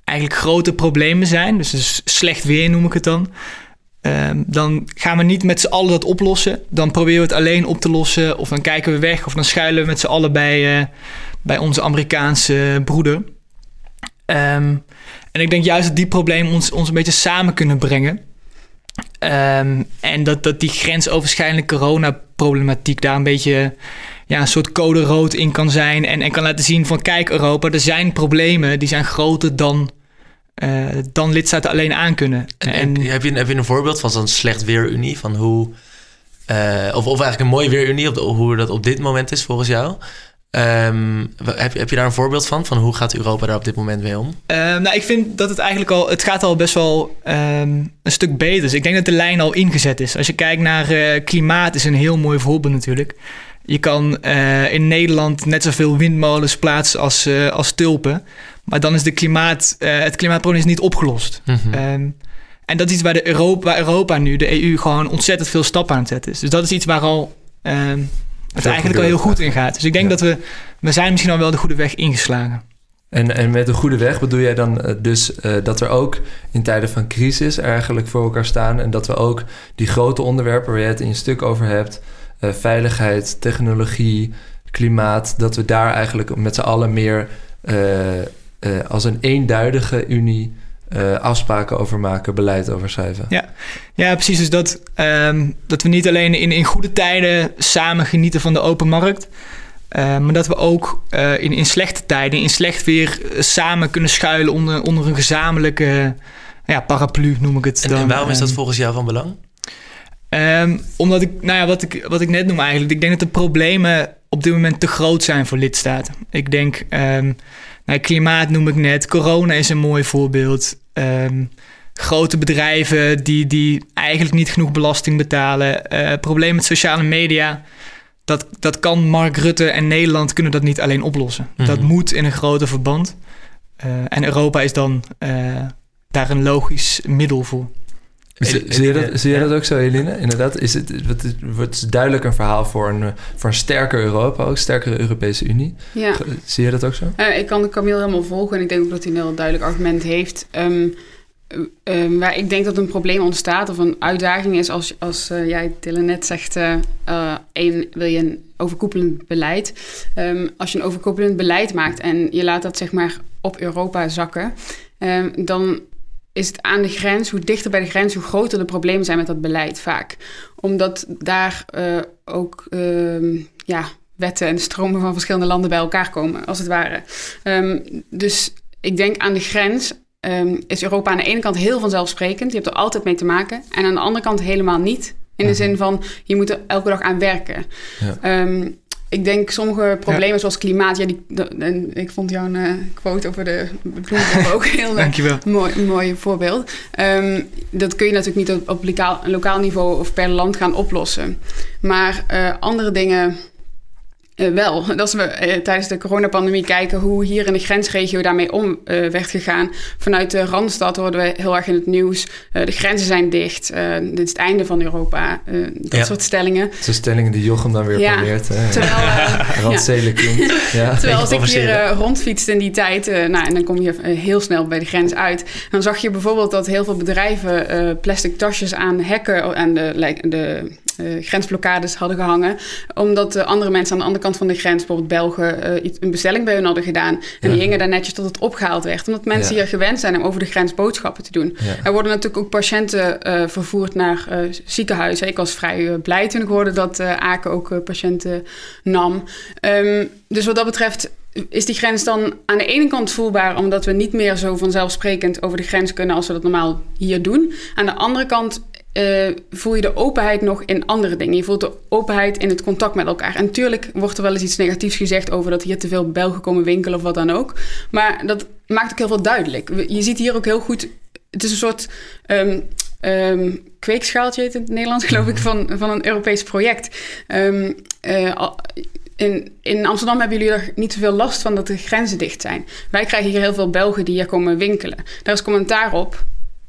eigenlijk 0.04 0.38
grote 0.38 0.72
problemen 0.72 1.26
zijn, 1.26 1.56
dus, 1.56 1.70
dus 1.70 2.00
slecht 2.04 2.44
weer 2.44 2.70
noem 2.70 2.84
ik 2.84 2.92
het 2.92 3.04
dan, 3.04 3.28
Um, 4.06 4.44
dan 4.46 4.88
gaan 4.94 5.16
we 5.16 5.22
niet 5.22 5.44
met 5.44 5.60
z'n 5.60 5.66
allen 5.66 5.90
dat 5.90 6.04
oplossen. 6.04 6.60
Dan 6.68 6.90
proberen 6.90 7.20
we 7.20 7.26
het 7.26 7.36
alleen 7.36 7.66
op 7.66 7.80
te 7.80 7.90
lossen. 7.90 8.38
Of 8.38 8.48
dan 8.48 8.60
kijken 8.60 8.92
we 8.92 8.98
weg. 8.98 9.26
Of 9.26 9.34
dan 9.34 9.44
schuilen 9.44 9.82
we 9.82 9.88
met 9.88 10.00
z'n 10.00 10.06
allen 10.06 10.32
bij, 10.32 10.78
uh, 10.78 10.84
bij 11.42 11.58
onze 11.58 11.82
Amerikaanse 11.82 12.82
broeder. 12.84 13.14
Um, 14.26 14.82
en 15.32 15.40
ik 15.40 15.50
denk 15.50 15.64
juist 15.64 15.86
dat 15.86 15.96
die 15.96 16.06
problemen 16.06 16.52
ons, 16.52 16.70
ons 16.70 16.88
een 16.88 16.94
beetje 16.94 17.12
samen 17.12 17.54
kunnen 17.54 17.78
brengen. 17.78 18.20
Um, 19.18 19.86
en 20.00 20.24
dat, 20.24 20.42
dat 20.42 20.60
die 20.60 20.68
grensoverschrijdende 20.68 21.66
coronaproblematiek 21.66 23.00
daar 23.00 23.16
een 23.16 23.22
beetje 23.22 23.74
ja, 24.26 24.40
een 24.40 24.46
soort 24.46 24.72
code 24.72 25.02
rood 25.02 25.34
in 25.34 25.52
kan 25.52 25.70
zijn. 25.70 26.04
En, 26.04 26.22
en 26.22 26.30
kan 26.30 26.42
laten 26.42 26.64
zien 26.64 26.86
van 26.86 27.02
kijk 27.02 27.30
Europa, 27.30 27.70
er 27.70 27.80
zijn 27.80 28.12
problemen 28.12 28.78
die 28.78 28.88
zijn 28.88 29.04
groter 29.04 29.56
dan 29.56 29.90
uh, 30.62 30.86
dan 31.12 31.32
lidstaten 31.32 31.70
alleen 31.70 31.92
aankunnen. 31.92 32.46
En, 32.58 32.72
en, 32.72 33.00
heb, 33.00 33.22
je, 33.22 33.32
heb 33.32 33.48
je 33.48 33.54
een 33.54 33.64
voorbeeld 33.64 34.00
van 34.00 34.10
zo'n 34.10 34.28
slecht 34.28 34.64
weerunie? 34.64 35.18
Van 35.18 35.36
hoe, 35.36 35.68
uh, 36.50 36.88
of, 36.94 37.06
of 37.06 37.20
eigenlijk 37.20 37.40
een 37.40 37.46
mooie 37.46 37.70
weerunie, 37.70 38.08
op 38.08 38.36
hoe 38.36 38.56
dat 38.56 38.70
op 38.70 38.82
dit 38.82 38.98
moment 38.98 39.32
is 39.32 39.42
volgens 39.42 39.68
jou? 39.68 39.94
Um, 40.56 41.34
heb, 41.44 41.74
heb 41.74 41.90
je 41.90 41.96
daar 41.96 42.04
een 42.04 42.12
voorbeeld 42.12 42.46
van? 42.46 42.66
Van 42.66 42.78
hoe 42.78 42.94
gaat 42.94 43.14
Europa 43.14 43.46
daar 43.46 43.56
op 43.56 43.64
dit 43.64 43.74
moment 43.74 44.02
mee 44.02 44.18
om? 44.18 44.26
Uh, 44.26 44.56
nou, 44.56 44.94
ik 44.94 45.02
vind 45.02 45.38
dat 45.38 45.48
het 45.48 45.58
eigenlijk 45.58 45.90
al... 45.90 46.08
Het 46.08 46.22
gaat 46.22 46.42
al 46.42 46.56
best 46.56 46.74
wel 46.74 47.16
um, 47.24 47.92
een 48.02 48.12
stuk 48.12 48.36
beter. 48.38 48.62
Dus 48.62 48.74
ik 48.74 48.82
denk 48.82 48.94
dat 48.94 49.04
de 49.04 49.12
lijn 49.12 49.40
al 49.40 49.52
ingezet 49.52 50.00
is. 50.00 50.16
Als 50.16 50.26
je 50.26 50.32
kijkt 50.32 50.62
naar 50.62 50.92
uh, 50.92 51.24
klimaat, 51.24 51.74
is 51.74 51.84
een 51.84 51.94
heel 51.94 52.16
mooi 52.16 52.38
voorbeeld 52.38 52.74
natuurlijk. 52.74 53.14
Je 53.64 53.78
kan 53.78 54.18
uh, 54.24 54.72
in 54.72 54.88
Nederland 54.88 55.46
net 55.46 55.62
zoveel 55.62 55.96
windmolens 55.96 56.56
plaatsen 56.56 57.00
als, 57.00 57.28
als 57.50 57.72
tulpen. 57.72 58.24
Maar 58.64 58.80
dan 58.80 58.94
is 58.94 59.02
de 59.02 59.10
klimaat, 59.10 59.76
uh, 59.78 59.98
het 59.98 60.16
klimaatprobleem 60.16 60.62
is 60.62 60.68
niet 60.68 60.80
opgelost. 60.80 61.42
Mm 61.44 61.58
-hmm. 61.62 62.14
en 62.64 62.76
dat 62.76 62.86
is 62.86 62.92
iets 62.92 63.02
waar, 63.02 63.12
de 63.12 63.26
Europa, 63.26 63.64
waar 63.64 63.78
Europa 63.78 64.18
nu, 64.18 64.36
de 64.36 64.62
EU, 64.62 64.76
gewoon 64.76 65.10
ontzettend 65.10 65.48
veel 65.48 65.62
stappen 65.62 65.94
aan 65.94 66.00
het 66.00 66.10
zetten 66.10 66.32
is. 66.32 66.38
Dus 66.38 66.50
dat 66.50 66.64
is 66.64 66.70
iets 66.70 66.84
waar 66.84 67.00
al 67.00 67.36
um, 67.62 68.10
het 68.54 68.66
eigenlijk 68.66 68.98
al 68.98 69.04
heel 69.04 69.18
goed 69.18 69.38
in 69.38 69.52
gaat. 69.52 69.74
Dus 69.74 69.84
ik 69.84 69.92
denk 69.92 70.10
dat 70.10 70.20
we, 70.20 70.36
we 70.80 70.92
zijn 70.92 71.10
misschien 71.10 71.32
al 71.32 71.38
wel 71.38 71.50
de 71.50 71.56
goede 71.56 71.74
weg 71.74 71.94
ingeslagen. 71.94 72.62
En, 73.08 73.36
en 73.36 73.50
met 73.50 73.66
de 73.66 73.72
goede 73.72 73.96
weg 73.96 74.20
bedoel 74.20 74.40
jij 74.40 74.54
dan 74.54 74.86
uh, 74.86 74.94
dus 74.98 75.32
uh, 75.42 75.54
dat 75.62 75.80
er 75.80 75.88
ook 75.88 76.20
in 76.50 76.62
tijden 76.62 76.88
van 76.88 77.08
crisis 77.08 77.58
eigenlijk 77.58 78.08
voor 78.08 78.22
elkaar 78.22 78.44
staan. 78.44 78.80
En 78.80 78.90
dat 78.90 79.06
we 79.06 79.14
ook 79.14 79.44
die 79.74 79.86
grote 79.86 80.22
onderwerpen 80.22 80.72
waar 80.72 80.80
je 80.80 80.86
het 80.86 81.00
in 81.00 81.08
je 81.08 81.14
stuk 81.14 81.42
over 81.42 81.66
hebt, 81.66 82.02
uh, 82.40 82.52
veiligheid, 82.52 83.40
technologie, 83.40 84.32
klimaat, 84.70 85.34
dat 85.38 85.56
we 85.56 85.64
daar 85.64 85.92
eigenlijk 85.92 86.36
met 86.36 86.54
z'n 86.54 86.60
allen 86.60 86.92
meer 86.92 87.28
uh, 87.64 87.76
als 88.88 89.04
een 89.04 89.18
eenduidige 89.20 90.06
unie 90.06 90.52
uh, 90.96 91.18
afspraken 91.18 91.78
over 91.78 92.00
maken, 92.00 92.34
beleid 92.34 92.70
over 92.70 92.90
schrijven. 92.90 93.26
Ja, 93.28 93.52
ja 93.94 94.14
precies. 94.14 94.38
Dus 94.38 94.50
dat, 94.50 94.80
um, 94.96 95.54
dat 95.66 95.82
we 95.82 95.88
niet 95.88 96.08
alleen 96.08 96.34
in, 96.34 96.52
in 96.52 96.64
goede 96.64 96.92
tijden 96.92 97.52
samen 97.58 98.06
genieten 98.06 98.40
van 98.40 98.52
de 98.52 98.60
open 98.60 98.88
markt. 98.88 99.28
Uh, 99.96 100.18
maar 100.18 100.32
dat 100.32 100.46
we 100.46 100.54
ook 100.54 101.02
uh, 101.10 101.42
in, 101.42 101.52
in 101.52 101.66
slechte 101.66 102.06
tijden, 102.06 102.40
in 102.40 102.50
slecht 102.50 102.84
weer, 102.84 103.20
samen 103.38 103.90
kunnen 103.90 104.10
schuilen 104.10 104.52
onder, 104.52 104.82
onder 104.82 105.06
een 105.06 105.14
gezamenlijke 105.14 106.14
ja, 106.66 106.80
paraplu, 106.80 107.36
noem 107.40 107.56
ik 107.56 107.64
het. 107.64 107.82
En, 107.82 107.90
dan. 107.90 108.00
en 108.00 108.08
waarom 108.08 108.30
is 108.30 108.38
dat 108.38 108.52
volgens 108.52 108.76
jou 108.76 108.94
van 108.94 109.04
belang? 109.04 109.34
Um, 110.28 110.80
omdat 110.96 111.22
ik, 111.22 111.30
nou 111.42 111.58
ja, 111.58 111.66
wat 111.66 111.82
ik, 111.82 112.06
wat 112.08 112.20
ik 112.20 112.28
net 112.28 112.46
noem 112.46 112.60
eigenlijk, 112.60 112.92
ik 112.92 113.00
denk 113.00 113.12
dat 113.12 113.20
de 113.20 113.38
problemen 113.38 114.14
op 114.28 114.42
dit 114.42 114.52
moment 114.52 114.80
te 114.80 114.86
groot 114.86 115.22
zijn 115.22 115.46
voor 115.46 115.58
lidstaten. 115.58 116.14
Ik 116.30 116.50
denk, 116.50 116.84
um, 116.90 117.36
nou, 117.84 117.98
klimaat 117.98 118.50
noem 118.50 118.68
ik 118.68 118.74
net, 118.74 119.06
corona 119.06 119.54
is 119.54 119.68
een 119.68 119.78
mooi 119.78 120.04
voorbeeld. 120.04 120.76
Um, 120.92 121.50
grote 121.94 122.38
bedrijven 122.38 123.24
die, 123.24 123.46
die 123.46 123.84
eigenlijk 123.94 124.34
niet 124.34 124.50
genoeg 124.50 124.72
belasting 124.72 125.16
betalen. 125.16 125.82
Uh, 125.92 126.12
probleem 126.20 126.54
met 126.54 126.64
sociale 126.64 127.02
media. 127.02 127.62
Dat, 128.24 128.46
dat 128.58 128.80
kan 128.80 129.08
Mark 129.08 129.36
Rutte 129.36 129.70
en 129.70 129.88
Nederland 129.88 130.32
kunnen 130.32 130.52
dat 130.52 130.62
niet 130.62 130.80
alleen 130.80 131.02
oplossen. 131.02 131.44
Mm 131.44 131.52
-hmm. 131.56 131.66
Dat 131.66 131.80
moet 131.80 132.12
in 132.12 132.24
een 132.24 132.32
groter 132.32 132.68
verband. 132.68 133.16
Uh, 133.84 133.92
en 134.08 134.24
Europa 134.24 134.60
is 134.60 134.72
dan 134.72 135.04
uh, 135.18 135.56
daar 136.08 136.30
een 136.30 136.42
logisch 136.42 137.00
middel 137.06 137.42
voor. 137.42 137.70
Zie, 138.44 138.64
zie, 138.68 138.86
je 138.86 138.92
dat, 138.92 139.20
zie 139.20 139.32
je 139.32 139.38
dat 139.38 139.52
ook 139.52 139.64
zo, 139.64 139.76
Eline? 139.78 140.18
Inderdaad, 140.18 140.60
is 140.60 140.74
het, 140.74 140.88
het 140.88 141.34
wordt 141.40 141.92
duidelijk 141.92 142.24
een 142.24 142.34
verhaal 142.34 142.64
voor 142.64 142.88
een, 142.88 143.12
voor 143.36 143.50
een 143.50 143.56
sterker 143.56 144.00
Europa, 144.04 144.44
ook 144.44 144.58
sterkere 144.58 145.00
Europese 145.00 145.44
Unie. 145.44 145.74
Ja. 145.92 146.14
Zie 146.44 146.64
je 146.64 146.70
dat 146.70 146.84
ook 146.84 146.94
zo? 146.94 147.04
Uh, 147.16 147.38
ik 147.38 147.46
kan 147.46 147.68
Camille 147.68 147.98
helemaal 147.98 148.22
volgen 148.22 148.56
en 148.56 148.62
ik 148.62 148.68
denk 148.68 148.82
ook 148.84 148.90
dat 148.90 149.04
hij 149.04 149.12
een 149.12 149.18
heel 149.18 149.34
duidelijk 149.34 149.64
argument 149.64 150.02
heeft. 150.02 150.46
Um, 150.58 150.94
um, 151.84 152.18
waar 152.18 152.36
ik 152.36 152.50
denk 152.50 152.64
dat 152.64 152.76
een 152.76 152.86
probleem 152.86 153.20
ontstaat 153.20 153.68
of 153.68 153.78
een 153.78 153.96
uitdaging 153.98 154.56
is 154.56 154.70
als, 154.70 154.94
als 154.98 155.30
uh, 155.30 155.48
jij, 155.48 155.72
Dylan, 155.80 156.04
net 156.04 156.26
zegt: 156.26 156.56
uh, 156.56 157.34
één, 157.52 157.86
wil 157.92 158.06
je 158.06 158.18
een 158.18 158.44
overkoepelend 158.56 159.26
beleid. 159.26 159.72
Um, 160.18 160.50
als 160.56 160.72
je 160.72 160.78
een 160.78 160.84
overkoepelend 160.84 161.36
beleid 161.36 161.74
maakt 161.74 162.00
en 162.00 162.28
je 162.30 162.44
laat 162.44 162.62
dat 162.62 162.76
zeg 162.76 162.92
maar 162.92 163.16
op 163.40 163.60
Europa 163.60 164.08
zakken, 164.08 164.52
dan 165.36 165.80
is 166.32 166.46
het 166.46 166.62
aan 166.62 166.82
de 166.82 166.88
grens, 166.88 167.30
hoe 167.30 167.40
dichter 167.40 167.70
bij 167.70 167.80
de 167.80 167.90
grens, 167.90 168.14
hoe 168.14 168.22
groter 168.22 168.58
de 168.58 168.64
problemen 168.64 169.04
zijn 169.04 169.18
met 169.18 169.26
dat 169.26 169.40
beleid 169.40 169.80
vaak. 169.80 170.16
Omdat 170.56 171.04
daar 171.08 171.64
uh, 171.76 171.98
ook 172.24 172.66
uh, 172.70 173.44
ja, 173.56 173.84
wetten 174.16 174.46
en 174.46 174.58
stromen 174.58 175.00
van 175.00 175.12
verschillende 175.12 175.46
landen 175.46 175.70
bij 175.70 175.78
elkaar 175.78 176.10
komen, 176.10 176.46
als 176.46 176.58
het 176.58 176.66
ware. 176.66 177.02
Um, 177.44 177.82
dus 178.10 178.52
ik 178.80 178.96
denk 178.96 179.16
aan 179.16 179.34
de 179.34 179.40
grens 179.40 179.92
um, 180.20 180.60
is 180.66 180.82
Europa 180.82 181.10
aan 181.10 181.16
de 181.16 181.22
ene 181.22 181.40
kant 181.40 181.56
heel 181.56 181.80
vanzelfsprekend. 181.80 182.52
Je 182.52 182.58
hebt 182.58 182.70
er 182.70 182.76
altijd 182.76 183.04
mee 183.04 183.14
te 183.14 183.24
maken. 183.24 183.62
En 183.70 183.84
aan 183.84 183.94
de 183.94 184.00
andere 184.00 184.24
kant 184.24 184.40
helemaal 184.40 184.78
niet. 184.78 185.14
In 185.36 185.46
de 185.46 185.54
zin 185.54 185.76
van, 185.76 186.02
je 186.24 186.36
moet 186.36 186.50
er 186.50 186.60
elke 186.66 186.88
dag 186.88 187.00
aan 187.00 187.18
werken. 187.18 187.64
Ja. 188.20 188.42
Um, 188.42 188.80
ik 189.12 189.24
denk 189.24 189.50
sommige 189.50 189.96
problemen 190.00 190.28
ja. 190.28 190.38
zoals 190.38 190.58
klimaat. 190.58 190.96
Ja, 190.96 191.06
die, 191.06 191.24
ik 191.92 192.10
vond 192.10 192.30
jouw 192.30 192.48
uh, 192.48 192.70
quote 192.94 193.28
over 193.28 193.44
de 193.44 193.68
bloemen 193.82 194.52
ook 194.54 194.66
heel 194.66 194.94
Dankjewel. 194.94 195.38
mooi, 195.46 195.82
mooi 195.82 196.14
voorbeeld. 196.16 196.70
Um, 197.00 197.48
dat 197.70 197.96
kun 197.96 198.06
je 198.06 198.12
natuurlijk 198.12 198.48
niet 198.48 198.56
op, 198.56 198.68
op 198.68 198.84
lokaal, 198.84 199.20
lokaal 199.24 199.58
niveau 199.58 199.98
of 199.98 200.14
per 200.14 200.28
land 200.28 200.56
gaan 200.56 200.74
oplossen. 200.74 201.38
Maar 201.80 202.24
uh, 202.32 202.54
andere 202.60 202.90
dingen 202.90 203.36
uh, 204.36 204.54
wel. 204.54 204.86
Dat 204.86 205.00
als 205.00 205.14
we 205.14 205.22
uh, 205.22 205.54
tijdens 205.54 205.88
de 205.88 205.98
coronapandemie 205.98 206.64
kijken 206.64 206.98
hoe 206.98 207.24
hier 207.24 207.46
in 207.46 207.52
de 207.52 207.58
grensregio 207.58 208.22
daarmee 208.22 208.52
om 208.52 208.68
uh, 208.68 209.08
werd 209.10 209.30
gegaan. 209.30 209.70
Vanuit 209.98 210.30
de 210.30 210.44
Randstad 210.44 210.96
hoorden 210.96 211.20
we 211.20 211.34
heel 211.36 211.56
erg 211.56 211.66
in 211.66 211.74
het 211.74 211.86
nieuws. 211.86 212.26
de 212.52 212.72
grenzen 212.72 213.06
zijn 213.06 213.30
dicht. 213.30 213.72
dit 214.02 214.18
is 214.18 214.28
het 214.28 214.38
einde 214.38 214.66
van 214.66 214.82
Europa. 214.82 215.40
dat 215.74 215.92
ja. 215.92 216.04
soort 216.04 216.22
stellingen. 216.22 216.70
De 216.84 216.92
stellingen 216.92 217.32
die 217.32 217.42
Jochem 217.42 217.72
dan 217.72 217.86
weer 217.86 217.98
ja. 217.98 218.14
probeert. 218.14 218.48
Hè? 218.48 218.70
Terwijl, 218.70 219.62
Randstedenkind. 219.62 220.52
ja. 220.72 220.94
Terwijl 220.98 221.18
als 221.18 221.30
ik 221.30 221.44
hier 221.44 221.88
rondfietste 221.88 222.52
in 222.52 222.58
die 222.58 222.70
tijd. 222.70 223.06
nou, 223.06 223.46
en 223.46 223.54
dan 223.54 223.64
kom 223.64 223.80
je 223.80 223.94
heel 224.02 224.40
snel 224.40 224.66
bij 224.66 224.78
de 224.78 224.84
grens 224.84 225.14
uit. 225.14 225.44
Dan 225.70 225.82
zag 225.82 225.98
je 225.98 226.10
bijvoorbeeld 226.10 226.50
dat 226.50 226.66
heel 226.66 226.84
veel 226.84 226.96
bedrijven 226.96 227.98
plastic 228.00 228.38
tasjes 228.38 228.74
aan 228.74 229.00
hekken. 229.00 229.54
en 229.54 229.74
de, 229.74 230.18
de 230.22 230.70
uh, 231.00 231.24
grensblokkades 231.24 231.94
hadden 231.94 232.16
gehangen. 232.16 232.56
Omdat 232.94 233.36
uh, 233.36 233.42
andere 233.42 233.70
mensen 233.70 233.92
aan 233.92 233.98
de 233.98 234.04
andere 234.04 234.24
kant 234.24 234.36
van 234.36 234.46
de 234.46 234.54
grens, 234.54 234.76
bijvoorbeeld 234.76 235.08
Belgen, 235.08 235.84
uh, 235.84 235.92
een 236.00 236.10
bestelling 236.10 236.44
bij 236.44 236.54
hun 236.54 236.64
hadden 236.64 236.84
gedaan. 236.84 237.14
En 237.14 237.22
ja. 237.40 237.48
die 237.48 237.60
hingen 237.60 237.78
daar 237.78 237.88
netjes 237.88 238.14
tot 238.14 238.24
het 238.24 238.38
opgehaald 238.38 238.84
werd. 238.84 239.06
Omdat 239.06 239.24
mensen 239.24 239.54
ja. 239.54 239.60
hier 239.60 239.68
gewend 239.68 240.00
zijn 240.00 240.16
om 240.16 240.22
over 240.22 240.40
de 240.40 240.46
grens 240.46 240.74
boodschappen 240.74 241.22
te 241.22 241.32
doen. 241.32 241.56
Ja. 241.58 241.74
Er 241.84 241.92
worden 241.92 242.12
natuurlijk 242.12 242.42
ook 242.42 242.50
patiënten 242.50 243.18
vervoerd 243.50 243.94
naar 243.94 244.28
ziekenhuizen. 244.64 245.28
Ik 245.28 245.36
was 245.36 245.52
vrij 245.52 245.98
blij 245.98 246.28
toen 246.28 246.42
ik 246.42 246.48
hoorde 246.48 246.72
dat 246.72 247.00
Aken 247.00 247.50
ook 247.50 247.84
patiënten 247.84 248.46
nam. 248.82 249.24
Um, 249.60 250.10
dus 250.28 250.46
wat 250.46 250.56
dat 250.56 250.64
betreft 250.64 251.10
is 251.48 251.64
die 251.64 251.74
grens 251.74 252.04
dan 252.04 252.34
aan 252.46 252.58
de 252.58 252.64
ene 252.64 252.88
kant 252.88 253.10
voelbaar 253.10 253.56
omdat 253.56 253.84
we 253.84 253.92
niet 253.92 254.12
meer 254.12 254.36
zo 254.36 254.56
vanzelfsprekend 254.56 255.42
over 255.42 255.56
de 255.56 255.62
grens 255.62 255.92
kunnen 255.92 256.16
als 256.16 256.26
we 256.26 256.32
dat 256.32 256.42
normaal 256.42 256.82
hier 256.98 257.22
doen. 257.22 257.52
Aan 257.74 257.86
de 257.86 257.94
andere 257.94 258.26
kant 258.26 258.62
uh, 258.92 259.36
voel 259.50 259.74
je 259.74 259.80
de 259.80 259.96
openheid 259.96 260.40
nog 260.40 260.62
in 260.62 260.86
andere 260.86 261.16
dingen. 261.16 261.36
Je 261.36 261.42
voelt 261.42 261.60
de 261.60 261.72
openheid 261.88 262.38
in 262.38 262.48
het 262.48 262.62
contact 262.62 262.94
met 262.94 263.06
elkaar. 263.06 263.34
En 263.36 263.44
natuurlijk 263.44 263.90
wordt 263.94 264.16
er 264.16 264.22
wel 264.22 264.32
eens 264.32 264.42
iets 264.42 264.56
negatiefs 264.56 264.96
gezegd 264.96 265.30
over 265.30 265.50
dat 265.50 265.62
hier 265.62 265.78
te 265.78 265.88
veel 265.88 266.10
Belgen 266.10 266.40
komen 266.40 266.64
winkelen 266.64 266.98
of 266.98 267.04
wat 267.04 267.14
dan 267.14 267.30
ook. 267.30 267.54
Maar 267.90 268.22
dat 268.26 268.46
maakt 268.66 268.92
ook 268.92 268.98
heel 268.98 269.08
veel 269.08 269.22
duidelijk. 269.22 269.70
Je 269.86 270.02
ziet 270.02 270.18
hier 270.18 270.34
ook 270.34 270.44
heel 270.44 270.60
goed. 270.60 270.88
Het 271.30 271.44
is 271.44 271.50
een 271.50 271.56
soort 271.56 271.88
um, 272.26 272.68
um, 273.00 273.64
kweekschaaltje, 273.78 274.44
in 274.44 274.50
het 274.52 274.68
Nederlands, 274.68 275.04
geloof 275.04 275.26
ik, 275.26 275.38
van, 275.38 275.70
van 275.74 275.90
een 275.90 276.06
Europees 276.06 276.42
project. 276.42 276.96
Um, 277.28 277.74
uh, 278.02 278.50
in, 279.16 279.52
in 279.60 279.86
Amsterdam 279.86 280.20
hebben 280.20 280.38
jullie 280.38 280.52
er 280.52 280.72
niet 280.74 280.92
zoveel 280.92 281.12
last 281.12 281.42
van 281.42 281.54
dat 281.54 281.66
de 281.66 281.76
grenzen 281.76 282.18
dicht 282.18 282.40
zijn. 282.40 282.66
Wij 282.90 283.04
krijgen 283.04 283.30
hier 283.30 283.40
heel 283.40 283.54
veel 283.54 283.70
Belgen 283.70 284.04
die 284.04 284.14
hier 284.14 284.26
komen 284.26 284.58
winkelen. 284.58 284.98
Daar 285.22 285.34
is 285.34 285.42
commentaar 285.42 285.92
op. 285.92 286.24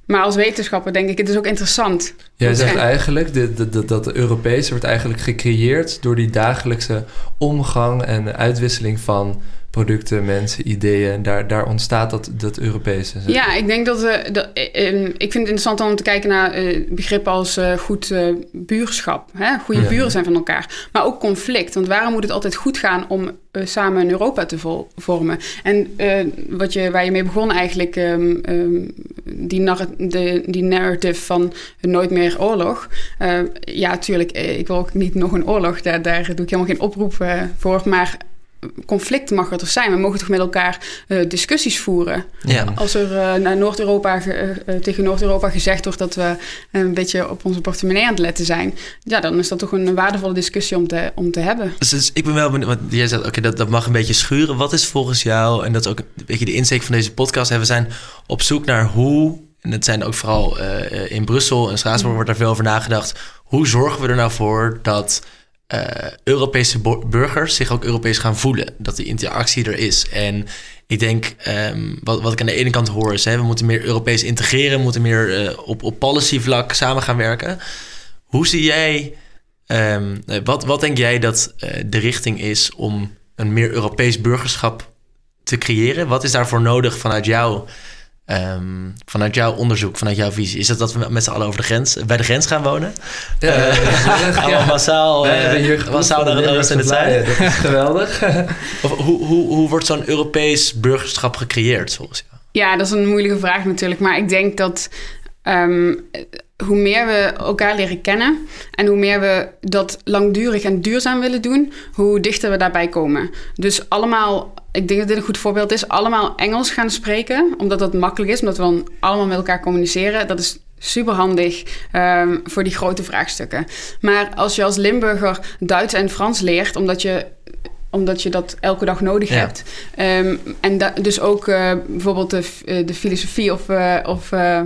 Maar 0.06 0.22
als 0.22 0.36
wetenschapper 0.36 0.94
denk 0.94 1.10
ik, 1.10 1.18
het 1.18 1.30
is 1.30 1.38
ook 1.38 1.48
interessant. 1.48 2.13
Jij 2.36 2.54
zegt 2.54 2.76
eigenlijk 2.76 3.58
dat, 3.58 3.88
dat 3.88 4.04
de 4.04 4.16
Europese 4.16 4.70
wordt 4.70 4.86
eigenlijk 4.86 5.22
gecreëerd 5.22 6.02
door 6.02 6.16
die 6.16 6.30
dagelijkse 6.30 7.04
omgang 7.38 8.02
en 8.02 8.36
uitwisseling 8.36 9.00
van 9.00 9.42
producten, 9.74 10.26
mensen, 10.26 10.70
ideeën. 10.70 11.24
Daar, 11.24 11.48
daar 11.48 11.66
ontstaat 11.66 12.10
dat, 12.10 12.30
dat 12.32 12.58
Europese. 12.58 13.20
Ja, 13.28 13.54
ik 13.54 13.68
denk 13.68 13.86
dat, 13.86 14.04
uh, 14.04 14.14
dat 14.32 14.50
uh, 14.54 15.04
ik 15.04 15.32
vind 15.32 15.34
het 15.34 15.36
interessant 15.36 15.82
om 15.82 15.96
te 15.96 16.04
kijken 16.04 16.30
naar 16.30 16.64
uh, 16.64 16.88
begrippen 16.90 17.32
als 17.32 17.60
goed 17.78 18.14
buurschap. 18.52 19.30
Hè? 19.38 19.58
Goede 19.58 19.82
ja. 19.82 19.88
buren 19.88 20.12
zijn 20.12 20.24
van 20.24 20.34
elkaar. 20.34 20.88
Maar 20.92 21.06
ook 21.06 21.20
conflict. 21.20 21.74
Want 21.74 21.88
waarom 21.88 22.14
moet 22.14 22.24
het 22.24 22.32
altijd 22.32 22.56
goed 22.56 22.78
gaan 22.78 23.10
om 23.10 23.32
samen 23.54 24.02
een 24.02 24.12
Europa 24.12 24.46
te 24.46 24.58
vo 24.58 24.88
vormen? 24.96 25.40
En 25.64 25.96
wat 26.50 26.74
je, 26.74 26.92
waar 26.92 27.06
je 27.06 27.12
mee 27.12 27.24
begon 27.24 27.52
eigenlijk, 27.52 27.96
um, 27.96 28.42
um, 28.50 28.94
die, 29.24 29.60
narr 29.60 29.88
de, 29.98 30.44
die 30.46 30.64
narrative 30.64 31.22
van 31.22 31.54
nooit 31.82 32.10
meer 32.10 32.42
oorlog. 32.42 32.90
ja, 33.60 33.98
tuurlijk, 33.98 34.32
ik 34.32 34.68
wil 34.68 34.78
ook 34.78 34.94
niet 34.94 35.16
nog 35.16 35.32
een 35.32 35.48
oorlog. 35.48 35.82
Daar, 35.82 36.02
daar 36.02 36.36
doe 36.36 36.46
ik 36.46 36.50
helemaal 36.50 36.76
geen 36.76 36.82
oproep 36.82 37.14
voor. 37.58 37.82
Maar 37.86 38.18
conflict 38.86 39.32
mag 39.32 39.52
er 39.52 39.58
toch 39.58 39.69
zijn. 39.69 39.91
We 39.91 39.97
mogen 39.97 40.19
toch 40.19 40.28
met 40.28 40.39
elkaar 40.39 40.78
uh, 41.08 41.30
discussies 41.30 41.80
voeren. 41.80 42.26
Ja. 42.41 42.65
Als 42.76 42.93
er 42.93 43.12
uh, 43.12 43.34
naar 43.34 43.58
Noord-Europa 43.58 44.21
uh, 44.26 44.76
tegen 44.76 45.04
Noord-Europa 45.04 45.49
gezegd 45.49 45.84
wordt 45.84 45.99
dat 45.99 46.15
we 46.15 46.36
een 46.71 46.93
beetje 46.93 47.30
op 47.30 47.45
onze 47.45 47.62
portemonnee 47.62 48.04
aan 48.04 48.10
het 48.10 48.19
letten 48.19 48.45
zijn, 48.45 48.78
ja, 49.04 49.19
dan 49.19 49.39
is 49.39 49.47
dat 49.47 49.60
toch 49.60 49.71
een 49.71 49.95
waardevolle 49.95 50.34
discussie 50.34 50.78
om 50.78 50.88
te, 50.88 51.12
om 51.15 51.32
te 51.32 51.39
hebben. 51.39 51.73
Dus, 51.78 51.89
dus 51.89 52.12
ik 52.13 52.23
ben 52.23 52.34
wel 52.34 52.49
benieuwd, 52.49 52.67
want 52.67 52.80
jij 52.89 53.08
zegt, 53.08 53.26
oké, 53.26 53.41
dat, 53.41 53.58
dat 53.58 53.69
mag 53.69 53.86
een 53.86 53.91
beetje 53.91 54.13
schuren. 54.13 54.58
Wat 54.58 54.73
is 54.73 54.86
volgens 54.86 55.23
jou, 55.23 55.65
en 55.65 55.73
dat 55.73 55.86
is 55.86 55.91
ook 55.91 55.99
een 55.99 56.26
beetje 56.26 56.45
de 56.45 56.54
insteek 56.54 56.82
van 56.82 56.95
deze 56.95 57.13
podcast, 57.13 57.49
hè, 57.49 57.60
we 57.60 57.65
zijn 57.65 57.88
op 58.28 58.41
zoek 58.41 58.65
naar 58.65 58.86
hoe, 58.86 59.39
en 59.62 59.71
dat 59.71 59.86
zijn 59.86 60.04
ook 60.04 60.13
vooral 60.13 60.58
in 61.08 61.26
Brussel 61.26 61.69
en 61.69 61.78
Straatsburg 61.78 62.13
wordt 62.13 62.30
daar 62.30 62.38
veel 62.38 62.49
over 62.49 62.63
nagedacht, 62.63 63.19
hoe 63.43 63.67
zorgen 63.67 64.02
we 64.02 64.08
er 64.08 64.15
nou 64.15 64.32
voor 64.32 64.80
dat 64.82 65.21
uh, 65.73 65.80
Europese 66.23 66.80
burgers 67.08 67.56
zich 67.56 67.71
ook 67.71 67.84
Europees 67.84 68.17
gaan 68.17 68.38
voelen. 68.38 68.73
Dat 68.78 68.95
die 68.95 69.06
interactie 69.06 69.65
er 69.65 69.78
is. 69.78 70.10
En 70.10 70.47
ik 70.88 70.99
denk, 70.99 71.36
um, 71.47 71.99
wat, 72.04 72.21
wat 72.21 72.32
ik 72.32 72.39
aan 72.39 72.45
de 72.45 72.54
ene 72.54 72.69
kant 72.69 72.88
hoor 72.88 73.13
is... 73.13 73.26
Hè, 73.26 73.38
we 73.38 73.43
moeten 73.43 73.65
meer 73.65 73.84
Europees 73.84 74.23
integreren... 74.23 74.78
we 74.78 74.84
moeten 74.84 75.02
meer 75.02 75.43
uh, 75.43 75.58
op, 75.65 75.84
op 75.84 75.99
policy 75.99 76.39
vlak 76.39 76.73
samen 76.73 77.04
gaan 77.04 77.17
werken. 77.17 77.60
Hoe 78.23 78.47
zie 78.47 78.63
jij... 78.63 79.15
Um, 79.67 80.23
wat, 80.43 80.65
wat 80.65 80.82
denk 80.82 80.97
jij 80.97 81.19
dat 81.19 81.54
de 81.86 81.97
richting 81.97 82.41
is 82.41 82.73
om 82.76 83.17
een 83.36 83.54
meer 83.54 83.71
Europees 83.71 84.21
burgerschap 84.21 84.91
te 85.43 85.58
creëren? 85.58 86.08
Wat 86.08 86.23
is 86.23 86.32
daarvoor 86.32 86.62
nodig 86.62 86.97
vanuit 86.97 87.26
jou... 87.26 87.67
Um, 88.26 88.94
vanuit 89.06 89.36
jouw 89.36 89.54
onderzoek, 89.54 89.98
vanuit 89.98 90.18
jouw 90.18 90.32
visie, 90.32 90.60
is 90.60 90.68
dat 90.68 90.78
dat 90.78 90.94
we 90.94 91.06
met 91.10 91.24
z'n 91.24 91.30
allen 91.30 91.48
over 91.48 91.60
de 91.60 91.66
grens, 91.66 91.98
bij 92.06 92.18
de 92.18 92.24
grens 92.24 92.46
gaan 92.46 92.64
wonen? 92.64 92.94
Ja, 93.40 93.68
uh, 93.68 94.48
ja. 94.48 94.66
massaal, 94.76 95.28
uh, 95.28 95.90
massaal 95.92 96.24
naar 96.24 96.36
het 96.36 96.48
oosten 96.48 96.76
en 96.76 96.82
het 96.82 96.90
zuiden. 96.90 97.26
Dat 97.26 97.40
is 97.40 97.54
geweldig. 97.54 98.24
of, 98.84 98.92
hoe, 98.92 99.26
hoe, 99.26 99.48
hoe 99.48 99.70
wordt 99.70 99.86
zo'n 99.86 100.10
Europees 100.10 100.74
burgerschap 100.74 101.36
gecreëerd 101.36 101.96
volgens 101.96 102.24
jou? 102.30 102.42
Ja, 102.52 102.78
dat 102.78 102.86
is 102.86 102.92
een 102.92 103.08
moeilijke 103.08 103.40
vraag 103.40 103.66
natuurlijk. 103.66 104.00
Maar 104.00 104.18
ik 104.18 104.30
denk 104.30 104.58
dat 104.58 104.90
um, 105.44 106.10
hoe 106.66 106.78
meer 106.78 107.06
we 107.06 107.34
elkaar 107.38 107.76
leren 107.76 108.02
kennen 108.02 108.48
en 108.72 108.86
hoe 108.86 108.98
meer 108.98 109.20
we 109.20 109.48
dat 109.62 109.98
langdurig 110.04 110.64
en 110.64 110.82
duurzaam 110.82 111.20
willen 111.20 111.42
doen, 111.42 111.74
hoe 111.94 112.20
dichter 112.20 112.52
we 112.52 112.58
daarbij 112.58 112.88
komen. 112.88 113.30
Dus 113.56 113.90
allemaal 113.90 114.54
ik 114.74 114.88
denk 114.88 115.00
dat 115.00 115.08
dit 115.08 115.18
een 115.18 115.24
goed 115.24 115.38
voorbeeld 115.38 115.72
is, 115.72 115.88
allemaal 115.88 116.36
Engels 116.36 116.72
gaan 116.72 116.90
spreken. 116.90 117.54
Omdat 117.58 117.80
dat 117.80 117.94
makkelijk 117.94 118.32
is, 118.32 118.40
omdat 118.40 118.58
we 118.58 118.64
dan 118.64 118.88
allemaal 119.00 119.26
met 119.26 119.38
elkaar 119.38 119.62
communiceren. 119.62 120.28
Dat 120.28 120.40
is 120.40 120.60
super 120.78 121.14
handig 121.14 121.64
ehm, 121.92 122.38
voor 122.44 122.64
die 122.64 122.76
grote 122.76 123.04
vraagstukken. 123.04 123.66
Maar 124.02 124.32
als 124.36 124.56
je 124.56 124.64
als 124.64 124.76
Limburger 124.76 125.40
Duits 125.60 125.94
en 125.94 126.10
Frans 126.10 126.40
leert, 126.40 126.76
omdat 126.76 127.02
je 127.02 127.26
omdat 127.90 128.22
je 128.22 128.30
dat 128.30 128.58
elke 128.60 128.86
dag 128.86 129.02
nodig 129.02 129.30
hebt. 129.30 129.64
Um, 130.00 130.40
en 130.60 130.80
dus 131.02 131.20
ook 131.20 131.48
uh, 131.48 131.72
bijvoorbeeld 131.88 132.30
de, 132.30 132.50
eh, 132.66 132.86
de 132.86 132.94
filosofie 132.94 133.54
of, 133.54 133.70
uh, 133.70 133.98
of 134.04 134.32
Ehm, 134.32 134.66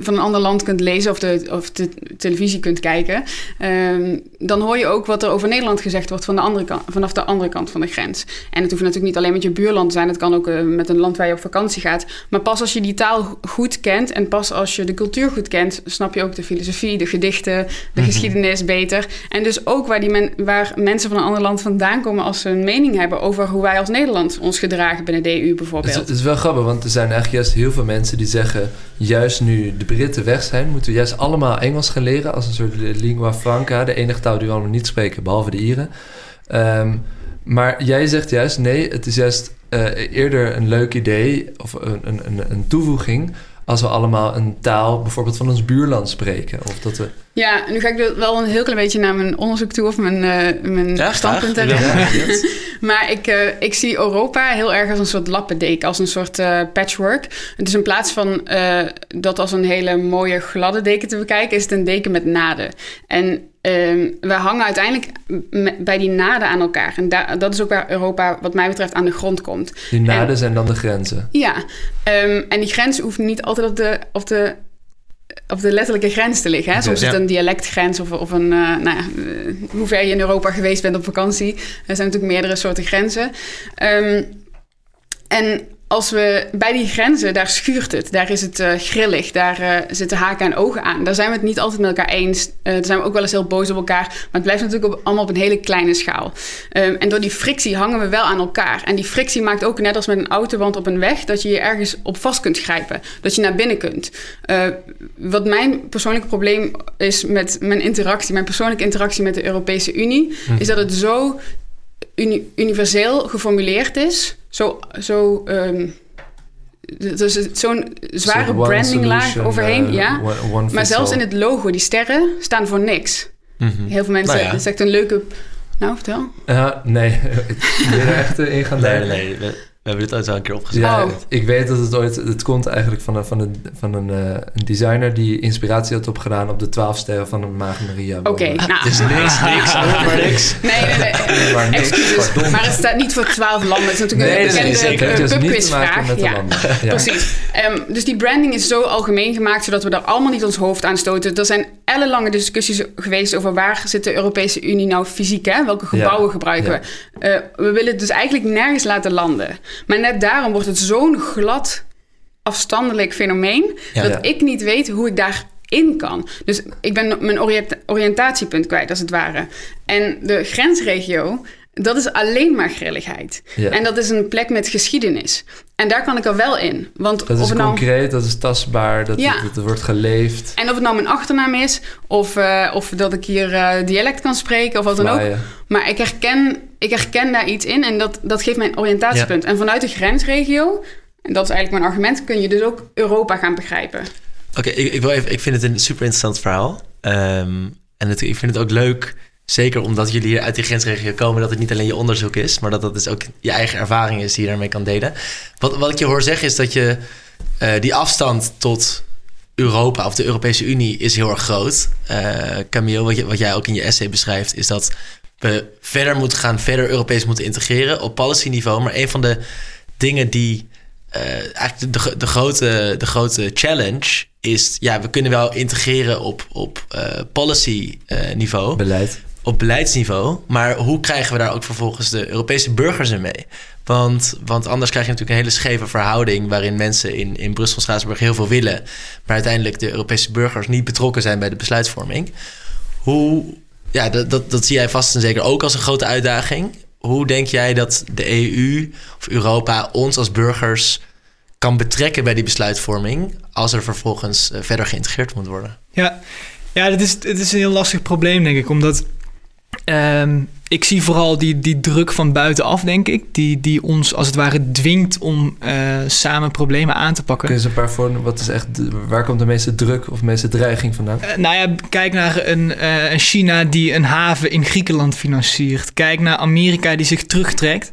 van 0.00 0.14
een 0.14 0.20
ander 0.20 0.40
land 0.40 0.62
kunt 0.62 0.80
lezen 0.80 1.10
of 1.10 1.18
de, 1.18 1.46
of 1.50 1.70
de 1.70 1.88
televisie 2.16 2.60
kunt 2.60 2.80
kijken, 2.80 3.24
ehm, 3.58 4.18
dan 4.38 4.60
hoor 4.60 4.78
je 4.78 4.86
ook 4.86 5.06
wat 5.06 5.22
er 5.22 5.30
over 5.30 5.48
Nederland 5.48 5.80
gezegd 5.80 6.08
wordt 6.08 6.24
van 6.24 6.34
de 6.36 6.40
andere 6.40 6.64
kant, 6.64 6.82
vanaf 6.86 7.12
de 7.12 7.24
andere 7.24 7.50
kant 7.50 7.70
van 7.70 7.80
de 7.80 7.86
grens. 7.86 8.24
En 8.50 8.62
het 8.62 8.70
hoeft 8.70 8.82
natuurlijk 8.82 9.14
niet 9.14 9.16
alleen 9.16 9.32
met 9.32 9.42
je 9.42 9.50
buurland 9.50 9.88
te 9.88 9.94
zijn, 9.94 10.08
het 10.08 10.16
kan 10.16 10.34
ook 10.34 10.46
uh, 10.48 10.60
met 10.62 10.88
een 10.88 10.98
land 10.98 11.16
waar 11.16 11.26
je 11.26 11.32
op 11.32 11.40
vakantie 11.40 11.82
gaat. 11.82 12.06
Maar 12.28 12.40
pas 12.40 12.60
als 12.60 12.72
je 12.72 12.80
die 12.80 12.94
taal 12.94 13.38
goed 13.42 13.80
kent 13.80 14.12
en 14.12 14.28
pas 14.28 14.52
als 14.52 14.76
je 14.76 14.84
de 14.84 14.94
cultuur 14.94 15.30
goed 15.30 15.48
kent, 15.48 15.82
snap 15.84 16.14
je 16.14 16.22
ook 16.22 16.34
de 16.34 16.42
filosofie, 16.42 16.98
de 16.98 17.06
gedichten, 17.06 17.66
de 17.66 18.00
mhm. 18.00 18.04
geschiedenis 18.04 18.64
beter. 18.64 19.06
En 19.28 19.42
dus 19.42 19.66
ook 19.66 19.86
waar, 19.86 20.00
die 20.00 20.10
men, 20.10 20.30
waar 20.36 20.72
mensen 20.76 21.10
van 21.10 21.18
een 21.18 21.24
ander 21.24 21.42
land 21.42 21.62
vandaan 21.62 22.02
komen 22.02 22.24
als 22.24 22.40
ze 22.40 22.48
een 22.48 22.64
mening 22.64 22.96
hebben 22.96 23.20
over 23.20 23.48
hoe 23.48 23.62
wij 23.62 23.78
als 23.78 23.88
Nederland 23.88 24.38
ons 24.40 24.58
gedragen 24.58 25.04
binnen 25.04 25.22
de 25.22 25.42
EU 25.42 25.54
bijvoorbeeld. 25.54 25.94
Het 25.94 26.02
is, 26.02 26.08
het 26.08 26.18
is 26.18 26.24
wel 26.24 26.36
grappig, 26.36 26.64
want 26.64 26.84
er 26.84 26.90
zijn 26.90 27.10
eigenlijk 27.10 27.34
juist 27.34 27.52
heel 27.52 27.72
veel 27.72 27.84
mensen 27.84 28.18
die 28.18 28.26
zeggen 28.26 28.70
juist 28.96 29.40
nu 29.40 29.57
de 29.76 29.84
Britten 29.84 30.24
weg 30.24 30.42
zijn, 30.42 30.68
moeten 30.68 30.90
we 30.90 30.96
juist 30.96 31.18
allemaal 31.18 31.58
Engels 31.58 31.90
gaan 31.90 32.02
leren 32.02 32.34
als 32.34 32.46
een 32.46 32.52
soort 32.52 32.74
lingua 32.76 33.34
franca, 33.34 33.84
de 33.84 33.94
enige 33.94 34.20
taal 34.20 34.38
die 34.38 34.46
we 34.46 34.52
allemaal 34.52 34.70
niet 34.70 34.86
spreken, 34.86 35.22
behalve 35.22 35.50
de 35.50 35.56
Ieren. 35.56 35.90
Ehm, 36.46 36.96
maar 37.42 37.84
jij 37.84 38.06
zegt 38.06 38.30
juist, 38.30 38.58
nee, 38.58 38.88
het 38.88 39.06
is 39.06 39.14
juist 39.14 39.52
uh, 39.70 40.12
eerder 40.12 40.56
een 40.56 40.68
leuk 40.68 40.94
idee 40.94 41.50
of 41.56 41.72
een, 41.72 42.00
een, 42.02 42.50
een 42.50 42.66
toevoeging 42.66 43.32
als 43.64 43.80
we 43.80 43.88
allemaal 43.88 44.36
een 44.36 44.56
taal 44.60 45.02
bijvoorbeeld 45.02 45.36
van 45.36 45.48
ons 45.48 45.64
buurland 45.64 46.08
spreken. 46.08 46.58
Of 46.66 46.78
dat 46.78 46.96
we... 46.96 47.08
Ja, 47.38 47.64
nu 47.70 47.80
ga 47.80 47.88
ik 47.88 48.12
wel 48.16 48.38
een 48.38 48.44
heel 48.44 48.62
klein 48.62 48.78
beetje 48.78 48.98
naar 48.98 49.14
mijn 49.14 49.38
onderzoek 49.38 49.72
toe 49.72 49.86
of 49.86 49.96
mijn, 49.96 50.14
uh, 50.14 50.70
mijn 50.70 50.96
ja, 50.96 51.12
standpunten. 51.12 51.68
maar 52.88 53.10
ik, 53.10 53.26
uh, 53.26 53.60
ik 53.60 53.74
zie 53.74 53.96
Europa 53.96 54.48
heel 54.48 54.74
erg 54.74 54.90
als 54.90 54.98
een 54.98 55.06
soort 55.06 55.26
lappendeken, 55.26 55.88
als 55.88 55.98
een 55.98 56.06
soort 56.06 56.38
uh, 56.38 56.60
patchwork. 56.72 57.52
Dus 57.56 57.74
in 57.74 57.82
plaats 57.82 58.12
van 58.12 58.48
dat 59.08 59.38
als 59.38 59.52
een 59.52 59.64
hele 59.64 59.96
mooie 59.96 60.40
gladde 60.40 60.80
deken 60.80 61.08
te 61.08 61.16
bekijken, 61.16 61.56
is 61.56 61.62
het 61.62 61.72
een 61.72 61.84
deken 61.84 62.10
met 62.10 62.24
naden. 62.24 62.70
En 63.06 63.48
Um, 63.62 64.16
we 64.20 64.32
hangen 64.32 64.64
uiteindelijk 64.64 65.06
bij 65.78 65.98
die 65.98 66.08
naden 66.08 66.48
aan 66.48 66.60
elkaar. 66.60 66.94
En 66.96 67.08
dat 67.38 67.54
is 67.54 67.60
ook 67.60 67.68
waar 67.68 67.90
Europa, 67.90 68.38
wat 68.40 68.54
mij 68.54 68.68
betreft, 68.68 68.94
aan 68.94 69.04
de 69.04 69.10
grond 69.10 69.40
komt. 69.40 69.72
Die 69.90 70.00
naden 70.00 70.36
zijn 70.36 70.54
dan 70.54 70.66
de 70.66 70.74
grenzen? 70.74 71.28
Ja. 71.30 71.54
Um, 72.04 72.44
en 72.48 72.60
die 72.60 72.72
grenzen 72.72 73.02
hoeven 73.02 73.24
niet 73.24 73.42
altijd 73.42 73.68
op 73.68 73.76
de, 73.76 73.98
op 74.12 74.26
de, 74.26 74.54
op 75.48 75.60
de 75.60 75.72
letterlijke 75.72 76.10
grens 76.10 76.40
te 76.40 76.48
liggen. 76.48 76.72
Hè? 76.72 76.82
Soms 76.82 77.00
is 77.00 77.06
het 77.06 77.16
een 77.16 77.26
dialectgrens 77.26 78.00
of, 78.00 78.12
of 78.12 78.30
een... 78.30 78.52
Uh, 78.52 78.76
nou 78.76 78.96
ja, 78.96 79.04
uh, 79.16 79.54
hoe 79.70 79.86
ver 79.86 80.04
je 80.04 80.12
in 80.12 80.20
Europa 80.20 80.50
geweest 80.50 80.82
bent 80.82 80.96
op 80.96 81.04
vakantie. 81.04 81.54
Er 81.86 81.96
zijn 81.96 82.08
natuurlijk 82.08 82.32
meerdere 82.32 82.56
soorten 82.56 82.84
grenzen. 82.84 83.30
Um, 83.82 84.28
en 85.28 85.68
als 85.88 86.10
we 86.10 86.46
bij 86.52 86.72
die 86.72 86.86
grenzen, 86.86 87.34
daar 87.34 87.48
schuurt 87.48 87.92
het. 87.92 88.12
Daar 88.12 88.30
is 88.30 88.40
het 88.40 88.58
uh, 88.58 88.72
grillig. 88.76 89.30
Daar 89.30 89.60
uh, 89.60 89.76
zitten 89.90 90.16
haken 90.16 90.46
en 90.46 90.56
ogen 90.56 90.82
aan. 90.82 91.04
Daar 91.04 91.14
zijn 91.14 91.28
we 91.28 91.34
het 91.34 91.44
niet 91.44 91.60
altijd 91.60 91.80
met 91.80 91.88
elkaar 91.88 92.14
eens. 92.14 92.46
Uh, 92.46 92.52
daar 92.62 92.84
zijn 92.84 92.98
we 92.98 93.04
ook 93.04 93.12
wel 93.12 93.22
eens 93.22 93.30
heel 93.30 93.44
boos 93.44 93.70
op 93.70 93.76
elkaar. 93.76 94.06
Maar 94.06 94.28
het 94.30 94.42
blijft 94.42 94.62
natuurlijk 94.62 94.92
op, 94.94 95.00
allemaal 95.04 95.24
op 95.24 95.30
een 95.30 95.36
hele 95.36 95.60
kleine 95.60 95.94
schaal. 95.94 96.32
Um, 96.72 96.94
en 96.94 97.08
door 97.08 97.20
die 97.20 97.30
frictie 97.30 97.76
hangen 97.76 98.00
we 98.00 98.08
wel 98.08 98.22
aan 98.22 98.38
elkaar. 98.38 98.82
En 98.84 98.96
die 98.96 99.04
frictie 99.04 99.42
maakt 99.42 99.64
ook 99.64 99.80
net 99.80 99.96
als 99.96 100.06
met 100.06 100.18
een 100.18 100.28
autoband 100.28 100.76
op 100.76 100.86
een 100.86 100.98
weg... 100.98 101.24
dat 101.24 101.42
je 101.42 101.48
je 101.48 101.60
ergens 101.60 101.96
op 102.02 102.16
vast 102.16 102.40
kunt 102.40 102.58
grijpen. 102.58 103.00
Dat 103.20 103.34
je 103.34 103.42
naar 103.42 103.54
binnen 103.54 103.78
kunt. 103.78 104.10
wat 105.16 105.46
mijn 105.46 105.88
persoonlijke 105.88 106.28
probleem 106.28 106.70
is 106.96 107.24
met 107.24 107.56
mijn 107.60 107.80
interactie... 107.80 108.32
mijn 108.32 108.44
persoonlijke 108.44 108.84
interactie 108.84 109.22
met 109.22 109.34
de 109.34 109.44
Europese 109.44 109.92
Unie... 109.92 110.36
Hm. 110.46 110.52
is 110.58 110.66
dat 110.66 110.76
het 110.76 110.92
zo 110.92 111.40
uni 112.14 112.52
universeel 112.56 113.28
geformuleerd 113.28 113.96
is 113.96 114.36
zo, 114.48 114.78
zo 115.00 115.42
um, 115.48 115.94
dus 116.98 117.52
zo'n 117.52 117.96
zware 118.00 118.54
brandinglaag 118.54 119.38
overheen, 119.38 119.86
uh, 119.86 119.92
ja. 119.92 120.20
maar 120.72 120.86
zelfs 120.86 121.12
in 121.12 121.20
het 121.20 121.32
logo, 121.32 121.70
die 121.70 121.80
sterren 121.80 122.30
staan 122.40 122.66
voor 122.66 122.80
niks. 122.80 123.28
Mm 123.58 123.72
-hmm. 123.76 123.86
Heel 123.86 124.04
veel 124.04 124.12
mensen, 124.12 124.34
nou 124.34 124.46
ja. 124.46 124.50
het 124.50 124.60
is 124.60 124.66
echt 124.66 124.80
een 124.80 124.88
leuke... 124.88 125.22
Nou, 125.78 125.94
vertel. 125.94 126.28
Uh, 126.46 126.70
nee, 126.84 127.10
ik 127.78 127.86
wil 127.90 127.98
er 127.98 128.14
echt 128.14 128.38
in 128.38 128.64
gaan 128.64 128.80
Nee, 128.80 128.98
nee, 128.98 129.36
nee 129.38 129.52
we 129.88 129.94
hebben 129.94 130.18
dit 130.18 130.18
ooit 130.18 130.28
al 130.28 130.36
een 130.36 130.42
keer 130.42 130.54
opgezet. 130.54 130.82
Ja, 130.82 131.04
oh. 131.04 131.10
ik 131.28 131.46
weet 131.46 131.68
dat 131.68 131.78
het 131.78 131.94
ooit... 131.94 132.16
Het 132.16 132.42
komt 132.42 132.66
eigenlijk 132.66 133.02
van 133.02 133.16
een, 133.16 133.24
van 133.24 133.40
een, 133.40 133.64
van 133.78 133.94
een, 133.94 134.08
uh, 134.08 134.30
een 134.30 134.64
designer... 134.64 135.14
die 135.14 135.40
inspiratie 135.40 135.96
had 135.96 136.08
opgedaan 136.08 136.50
op 136.50 136.58
de 136.58 136.68
twaalf 136.68 136.98
sterren 136.98 137.28
van 137.28 137.40
de 137.40 137.46
Maagd 137.46 137.80
Maria. 137.86 138.18
Oké, 138.18 138.30
okay, 138.30 138.54
nou... 138.54 138.82
Dus 138.82 138.98
niks, 138.98 139.40
niks, 139.54 139.74
maar 139.74 140.16
niks. 140.16 140.54
Nee, 140.62 140.80
nee, 140.80 140.98
nee. 140.98 141.54
maar, 141.54 141.72
Excuses, 141.72 142.50
maar 142.50 142.64
het 142.64 142.72
staat 142.72 142.96
niet 142.96 143.12
voor 143.12 143.24
twaalf 143.24 143.64
landen. 143.64 143.84
Het 143.84 143.94
is 143.94 144.00
natuurlijk 144.00 144.30
nee, 144.30 144.40
een 144.40 144.46
bekende 144.46 144.76
zeker. 144.76 145.10
Het 145.10 145.18
is 145.18 145.38
niet 145.38 145.60
te 145.60 145.70
maken 145.70 146.06
met 146.06 146.20
ja, 146.20 146.32
landen. 146.32 146.58
Ja. 146.82 146.88
Precies. 146.88 147.34
Um, 147.70 147.84
dus 147.94 148.04
die 148.04 148.16
branding 148.16 148.54
is 148.54 148.68
zo 148.68 148.82
algemeen 148.82 149.34
gemaakt... 149.34 149.64
zodat 149.64 149.82
we 149.82 149.90
daar 149.90 150.00
allemaal 150.00 150.32
niet 150.32 150.44
ons 150.44 150.56
hoofd 150.56 150.84
aan 150.84 150.96
stoten. 150.96 151.34
Er 151.34 151.46
zijn 151.46 151.66
ellenlange 151.84 152.30
discussies 152.30 152.82
geweest 152.96 153.34
over... 153.34 153.54
waar 153.54 153.82
zit 153.84 154.04
de 154.04 154.14
Europese 154.14 154.60
Unie 154.60 154.86
nou 154.86 155.04
fysiek, 155.04 155.44
hè? 155.46 155.64
Welke 155.64 155.86
gebouwen 155.86 156.26
ja. 156.26 156.32
gebruiken 156.32 156.70
we? 156.70 156.78
Uh, 157.28 157.66
we 157.66 157.72
willen 157.72 157.90
het 157.90 158.00
dus 158.00 158.08
eigenlijk 158.08 158.44
nergens 158.44 158.84
laten 158.84 159.12
landen. 159.12 159.58
Maar 159.86 160.00
net 160.00 160.20
daarom 160.20 160.52
wordt 160.52 160.66
het 160.66 160.78
zo'n 160.78 161.18
glad 161.18 161.84
afstandelijk 162.42 163.14
fenomeen... 163.14 163.78
dat 163.94 164.18
ik 164.26 164.40
niet 164.40 164.62
weet 164.62 164.88
hoe 164.88 165.06
ik 165.08 165.16
daarin 165.16 165.96
kan. 165.96 166.28
Dus 166.44 166.62
ik 166.80 166.94
ben 166.94 167.16
mijn 167.20 167.40
oriëntatiepunt 167.86 168.66
kwijt, 168.66 168.90
als 168.90 168.98
het 168.98 169.10
ware. 169.10 169.46
En 169.86 170.18
de 170.22 170.44
grensregio, 170.44 171.44
dat 171.72 171.96
is 171.96 172.12
alleen 172.12 172.54
maar 172.54 172.70
grilligheid. 172.70 173.42
En 173.70 173.84
dat 173.84 173.96
is 173.96 174.10
een 174.10 174.28
plek 174.28 174.48
met 174.48 174.68
geschiedenis. 174.68 175.44
En 175.74 175.88
daar 175.88 176.04
kan 176.04 176.16
ik 176.16 176.24
er 176.24 176.36
wel 176.36 176.58
in. 176.58 176.88
Want 176.96 177.26
dat 177.26 177.38
is 177.38 177.48
nou- 177.48 177.62
concreet, 177.62 178.10
dat 178.10 178.24
is 178.24 178.38
tastbaar, 178.38 179.04
dat, 179.04 179.20
ja. 179.20 179.34
het, 179.42 179.56
wordt 179.56 179.82
geleefd. 179.82 180.52
En 180.54 180.68
of 180.68 180.74
het 180.74 180.82
nou 180.82 180.94
mijn 180.94 181.08
achternaam 181.08 181.54
is, 181.54 181.80
of, 182.06 182.36
uh, 182.36 182.70
of 182.74 182.92
dat 182.96 183.12
ik 183.12 183.24
hier 183.24 183.52
uh, 183.52 183.74
dialect 183.84 184.20
kan 184.20 184.34
spreken, 184.34 184.78
of 184.78 184.84
wat 184.84 184.96
dan 184.96 185.08
ook. 185.08 185.36
Maar 185.66 185.88
ik 185.88 185.98
herken, 185.98 186.67
ik 186.78 186.90
herken 186.90 187.32
daar 187.32 187.48
iets 187.48 187.64
in 187.64 187.84
en 187.84 187.98
dat, 187.98 188.18
dat 188.22 188.42
geeft 188.42 188.56
mijn 188.56 188.78
oriëntatiepunt. 188.78 189.44
En 189.44 189.56
vanuit 189.56 189.80
de 189.80 189.88
grensregio, 189.88 190.84
en 191.22 191.32
dat 191.32 191.44
is 191.44 191.50
eigenlijk 191.50 191.70
mijn 191.70 191.92
argument, 191.92 192.24
kun 192.24 192.40
je 192.40 192.48
dus 192.48 192.62
ook 192.62 192.90
Europa 192.94 193.36
gaan 193.36 193.54
begrijpen. 193.54 194.04
Oké, 194.56 194.68
ik, 194.68 194.92
ik, 194.92 195.00
wil 195.00 195.10
even, 195.10 195.32
ik 195.32 195.40
vind 195.40 195.62
het 195.62 195.64
een 195.64 195.78
super 195.78 196.02
interessant 196.02 196.40
verhaal. 196.40 196.82
Um, 197.00 197.76
en 197.96 198.08
het, 198.08 198.20
ik 198.20 198.36
vind 198.36 198.54
het 198.54 198.62
ook 198.62 198.70
leuk 198.70 199.14
Zeker 199.50 199.80
omdat 199.80 200.12
jullie 200.12 200.28
hier 200.28 200.40
uit 200.40 200.54
die 200.54 200.64
grensregio 200.64 201.12
komen, 201.12 201.40
dat 201.40 201.50
het 201.50 201.58
niet 201.58 201.70
alleen 201.70 201.86
je 201.86 201.96
onderzoek 201.96 202.36
is, 202.36 202.58
maar 202.58 202.70
dat 202.70 202.80
dat 202.80 202.94
dus 202.94 203.08
ook 203.08 203.22
je 203.40 203.50
eigen 203.50 203.78
ervaring 203.78 204.22
is 204.22 204.34
die 204.34 204.42
je 204.42 204.48
daarmee 204.48 204.68
kan 204.68 204.84
delen. 204.84 205.12
Wat, 205.58 205.76
wat 205.76 205.90
ik 205.90 205.98
je 205.98 206.04
hoor 206.04 206.22
zeggen 206.22 206.46
is 206.46 206.56
dat 206.56 206.72
je 206.72 206.96
uh, 207.62 207.72
die 207.80 207.94
afstand 207.94 208.52
tot 208.58 209.04
Europa 209.54 210.06
of 210.06 210.14
de 210.14 210.24
Europese 210.24 210.64
Unie 210.64 210.98
is 210.98 211.16
heel 211.16 211.30
erg 211.30 211.42
groot. 211.42 211.88
Uh, 212.10 212.56
Camille, 212.70 213.02
wat, 213.02 213.16
je, 213.16 213.26
wat 213.26 213.38
jij 213.38 213.54
ook 213.54 213.66
in 213.66 213.74
je 213.74 213.82
essay 213.82 214.08
beschrijft, 214.08 214.56
is 214.56 214.66
dat 214.66 214.92
we 215.38 215.76
verder 215.80 216.16
moeten 216.16 216.38
gaan, 216.38 216.60
verder 216.60 216.88
Europees 216.90 217.24
moeten 217.24 217.44
integreren 217.44 218.00
op 218.00 218.14
policy 218.14 218.48
niveau. 218.48 218.82
Maar 218.82 218.94
een 218.94 219.08
van 219.08 219.20
de 219.20 219.38
dingen 219.96 220.30
die 220.30 220.68
uh, 221.16 221.22
eigenlijk 221.56 221.92
de, 221.92 222.16
de, 222.16 222.26
grote, 222.26 222.94
de 222.98 223.06
grote 223.06 223.50
challenge 223.54 224.24
is, 224.40 224.76
ja, 224.80 225.00
we 225.00 225.10
kunnen 225.10 225.30
wel 225.30 225.54
integreren 225.54 226.20
op, 226.20 226.46
op 226.52 226.86
uh, 226.94 227.20
policy 227.32 227.98
niveau. 228.34 228.76
Beleid 228.76 229.20
op 229.48 229.58
beleidsniveau. 229.58 230.38
Maar 230.46 230.76
hoe 230.76 231.00
krijgen 231.00 231.32
we 231.32 231.38
daar 231.38 231.52
ook 231.52 231.64
vervolgens 231.64 232.10
de 232.10 232.28
Europese 232.28 232.70
burgers 232.70 233.10
in 233.10 233.20
mee? 233.20 233.46
Want, 233.84 234.34
want 234.44 234.66
anders 234.66 234.90
krijg 234.90 235.06
je 235.06 235.12
natuurlijk 235.12 235.38
een 235.38 235.44
hele 235.44 235.58
scheve 235.58 235.86
verhouding... 235.86 236.48
waarin 236.48 236.76
mensen 236.76 237.14
in, 237.14 237.36
in 237.36 237.54
Brussel, 237.54 237.80
Straatsburg 237.80 238.18
heel 238.18 238.34
veel 238.34 238.48
willen... 238.48 238.82
maar 239.24 239.34
uiteindelijk 239.34 239.78
de 239.78 239.90
Europese 239.90 240.30
burgers 240.30 240.68
niet 240.68 240.84
betrokken 240.84 241.22
zijn 241.22 241.38
bij 241.38 241.48
de 241.48 241.56
besluitvorming. 241.56 242.32
Hoe, 242.98 243.44
ja, 243.90 244.08
dat, 244.08 244.30
dat, 244.30 244.50
dat 244.50 244.64
zie 244.64 244.76
jij 244.76 244.88
vast 244.88 245.14
en 245.14 245.20
zeker 245.20 245.42
ook 245.42 245.62
als 245.62 245.74
een 245.74 245.80
grote 245.80 246.04
uitdaging. 246.04 246.76
Hoe 246.98 247.26
denk 247.26 247.46
jij 247.46 247.74
dat 247.74 248.04
de 248.12 248.30
EU 248.30 248.92
of 249.18 249.28
Europa 249.28 249.88
ons 249.92 250.16
als 250.16 250.30
burgers 250.30 251.00
kan 251.58 251.76
betrekken 251.76 252.24
bij 252.24 252.34
die 252.34 252.44
besluitvorming... 252.44 253.34
als 253.52 253.72
er 253.72 253.82
vervolgens 253.82 254.50
eh, 254.50 254.62
verder 254.62 254.86
geïntegreerd 254.86 255.34
moet 255.34 255.46
worden? 255.46 255.76
Ja, 255.92 256.20
ja 256.72 256.90
het, 256.90 257.00
is, 257.00 257.12
het 257.12 257.38
is 257.38 257.52
een 257.52 257.58
heel 257.58 257.70
lastig 257.70 258.02
probleem, 258.02 258.44
denk 258.44 258.56
ik. 258.56 258.68
Omdat 258.68 259.04
Um, 259.88 260.48
ik 260.68 260.84
zie 260.84 261.02
vooral 261.02 261.38
die, 261.38 261.58
die 261.58 261.80
druk 261.80 262.12
van 262.12 262.32
buitenaf, 262.32 262.82
denk 262.82 263.08
ik. 263.08 263.24
Die, 263.32 263.60
die 263.60 263.82
ons 263.82 264.14
als 264.14 264.26
het 264.26 264.36
ware 264.36 264.70
dwingt 264.70 265.18
om 265.18 265.56
uh, 265.64 265.72
samen 266.06 266.50
problemen 266.50 266.94
aan 266.94 267.14
te 267.14 267.22
pakken. 267.22 267.48
Kun 267.48 267.56
je 267.56 267.62
eens 267.62 267.70
een 267.70 267.82
paar 267.82 267.90
voor, 267.90 268.22
wat 268.22 268.40
is 268.40 268.48
echt, 268.48 268.66
waar 269.08 269.24
komt 269.24 269.38
de 269.38 269.46
meeste 269.46 269.74
druk 269.74 270.10
of 270.10 270.18
de 270.18 270.24
meeste 270.24 270.48
dreiging 270.48 270.94
vandaan? 270.94 271.18
Uh, 271.22 271.36
nou 271.36 271.54
ja, 271.54 271.74
kijk 271.88 272.12
naar 272.12 272.46
een, 272.46 272.72
uh, 272.78 273.12
een 273.12 273.18
China 273.18 273.64
die 273.64 273.94
een 273.94 274.04
haven 274.04 274.50
in 274.50 274.64
Griekenland 274.64 275.14
financiert. 275.14 275.92
Kijk 275.92 276.20
naar 276.20 276.36
Amerika 276.36 276.96
die 276.96 277.06
zich 277.06 277.22
terugtrekt. 277.24 277.92